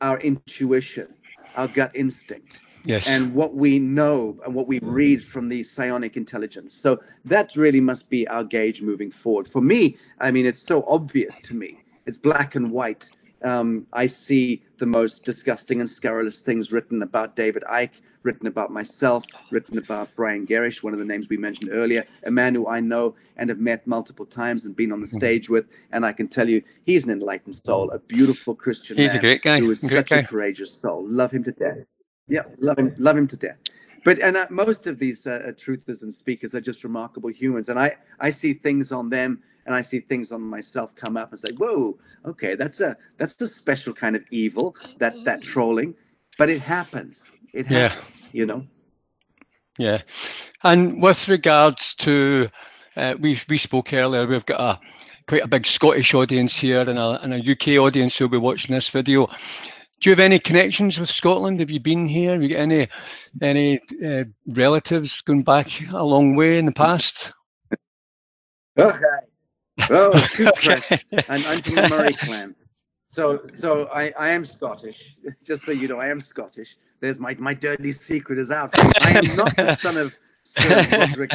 [0.00, 1.08] our intuition,
[1.56, 3.06] our gut instinct yes.
[3.06, 6.72] and what we know and what we read from the psionic intelligence.
[6.72, 9.48] So that really must be our gauge moving forward.
[9.48, 11.82] For me, I mean, it's so obvious to me.
[12.06, 13.10] It's black and white.
[13.42, 18.70] Um, I see the most disgusting and scurrilous things written about David Icke, written about
[18.70, 22.66] myself, written about Brian Gerrish, one of the names we mentioned earlier, a man who
[22.68, 25.16] I know and have met multiple times and been on the mm-hmm.
[25.16, 25.66] stage with.
[25.92, 29.20] And I can tell you, he's an enlightened soul, a beautiful Christian he's man a
[29.20, 29.60] great guy.
[29.60, 30.16] who is great such guy.
[30.18, 31.06] a courageous soul.
[31.08, 31.78] Love him to death.
[32.28, 33.58] Yeah, love him, love him to death.
[34.04, 37.78] But and uh, most of these uh, truthers and speakers are just remarkable humans, and
[37.78, 41.40] I I see things on them and I see things on myself come up and
[41.40, 45.94] say, "Whoa, okay, that's a that's a special kind of evil that that trolling,"
[46.38, 47.32] but it happens.
[47.52, 48.38] It happens, yeah.
[48.38, 48.66] you know.
[49.78, 50.02] Yeah,
[50.64, 52.48] and with regards to,
[52.96, 54.26] uh, we we spoke earlier.
[54.26, 54.80] We've got a
[55.26, 58.74] quite a big Scottish audience here and a, and a UK audience who'll be watching
[58.74, 59.26] this video.
[60.00, 61.60] Do you have any connections with Scotland?
[61.60, 62.32] Have you been here?
[62.32, 62.88] Have you got any
[63.42, 67.32] any uh, relatives going back a long way in the past?
[68.78, 69.26] Okay.
[69.90, 70.98] Oh, good okay.
[71.28, 72.54] I'm, I'm from the Murray clan.
[73.16, 75.16] So, so I, I am Scottish.
[75.42, 76.76] Just so you know, I am Scottish.
[77.00, 78.72] There's my my dirty secret is out.
[79.06, 81.32] I am not the son of Sir Roderick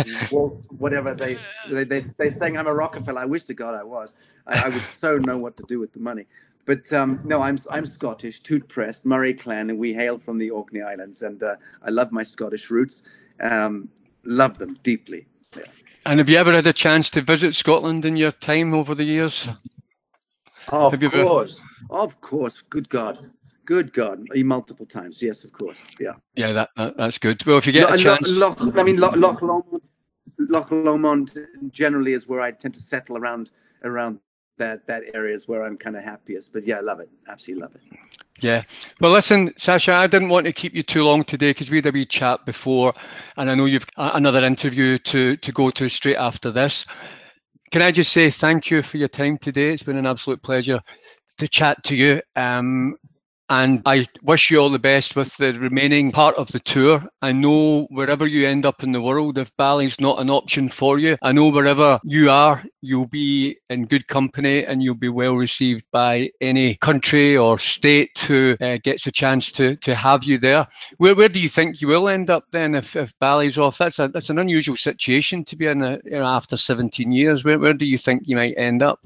[0.77, 1.39] whatever they
[1.71, 3.21] they they they saying I'm a Rockefeller.
[3.21, 4.13] I wish to God I was.
[4.45, 6.27] I, I would so know what to do with the money.
[6.65, 10.51] But um, no, I'm I'm Scottish, Toot Prest, Murray clan, and we hail from the
[10.51, 13.01] Orkney Islands, and uh, I love my Scottish roots.
[13.39, 13.89] Um,
[14.23, 15.25] love them deeply.
[15.57, 15.63] Yeah.
[16.05, 19.03] And have you ever had a chance to visit Scotland in your time over the
[19.03, 19.47] years?
[20.69, 22.01] Of course, ever...
[22.01, 22.61] of course.
[22.61, 23.31] Good God,
[23.65, 25.21] Good God, multiple times.
[25.21, 25.85] Yes, of course.
[25.99, 26.13] Yeah.
[26.35, 27.45] Yeah, that, that that's good.
[27.45, 29.81] Well, if you get a chance, Loch, I mean, Loch, Loch Lomond,
[30.39, 31.39] Loch Lomond
[31.69, 33.51] generally is where I tend to settle around
[33.83, 34.19] around
[34.57, 36.53] that that area is where I'm kind of happiest.
[36.53, 37.09] But yeah, I love it.
[37.29, 37.81] Absolutely love it.
[38.41, 38.63] Yeah.
[38.99, 41.85] Well, listen, Sacha, I didn't want to keep you too long today because we had
[41.85, 42.93] a wee chat before,
[43.37, 46.85] and I know you've another interview to to go to straight after this.
[47.71, 49.73] Can I just say thank you for your time today?
[49.73, 50.81] It's been an absolute pleasure
[51.37, 52.21] to chat to you.
[52.35, 52.97] Um,
[53.51, 57.03] and I wish you all the best with the remaining part of the tour.
[57.21, 60.97] I know wherever you end up in the world, if Bali's not an option for
[60.97, 65.35] you, I know wherever you are, you'll be in good company and you'll be well
[65.35, 70.37] received by any country or state who uh, gets a chance to to have you
[70.37, 70.65] there.
[70.97, 73.77] Where where do you think you will end up then if, if Bali's off?
[73.77, 77.43] That's a that's an unusual situation to be in a, you know, after 17 years.
[77.43, 79.05] Where where do you think you might end up?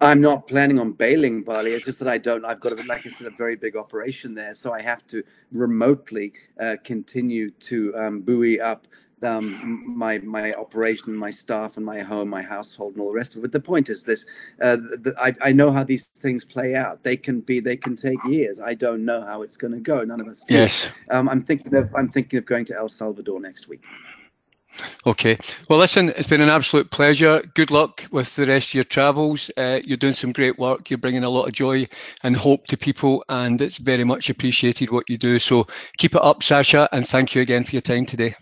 [0.00, 1.72] I'm not planning on bailing Bali.
[1.72, 2.44] It's just that I don't.
[2.44, 5.22] I've got, a, like I said, a very big operation there, so I have to
[5.52, 8.86] remotely uh, continue to um, buoy up
[9.22, 13.34] um, my my operation, my staff, and my home, my household, and all the rest
[13.34, 13.42] of it.
[13.42, 14.26] But the point is this:
[14.60, 17.02] uh, the, I, I know how these things play out.
[17.02, 18.60] They can be, they can take years.
[18.60, 20.04] I don't know how it's going to go.
[20.04, 20.54] None of us do.
[20.56, 20.88] Yes.
[21.10, 23.86] Um, I'm thinking of I'm thinking of going to El Salvador next week.
[25.06, 25.36] Okay.
[25.68, 27.42] Well, listen, it's been an absolute pleasure.
[27.54, 29.50] Good luck with the rest of your travels.
[29.56, 30.90] Uh, you're doing some great work.
[30.90, 31.88] You're bringing a lot of joy
[32.22, 35.38] and hope to people, and it's very much appreciated what you do.
[35.38, 35.66] So
[35.98, 38.34] keep it up, Sacha, and thank you again for your time today.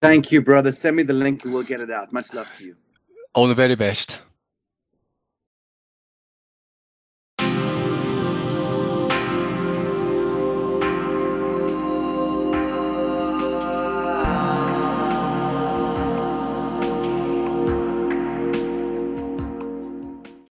[0.00, 0.72] Thank you, brother.
[0.72, 2.12] Send me the link and we'll get it out.
[2.12, 2.76] Much love to you.
[3.34, 4.18] All the very best.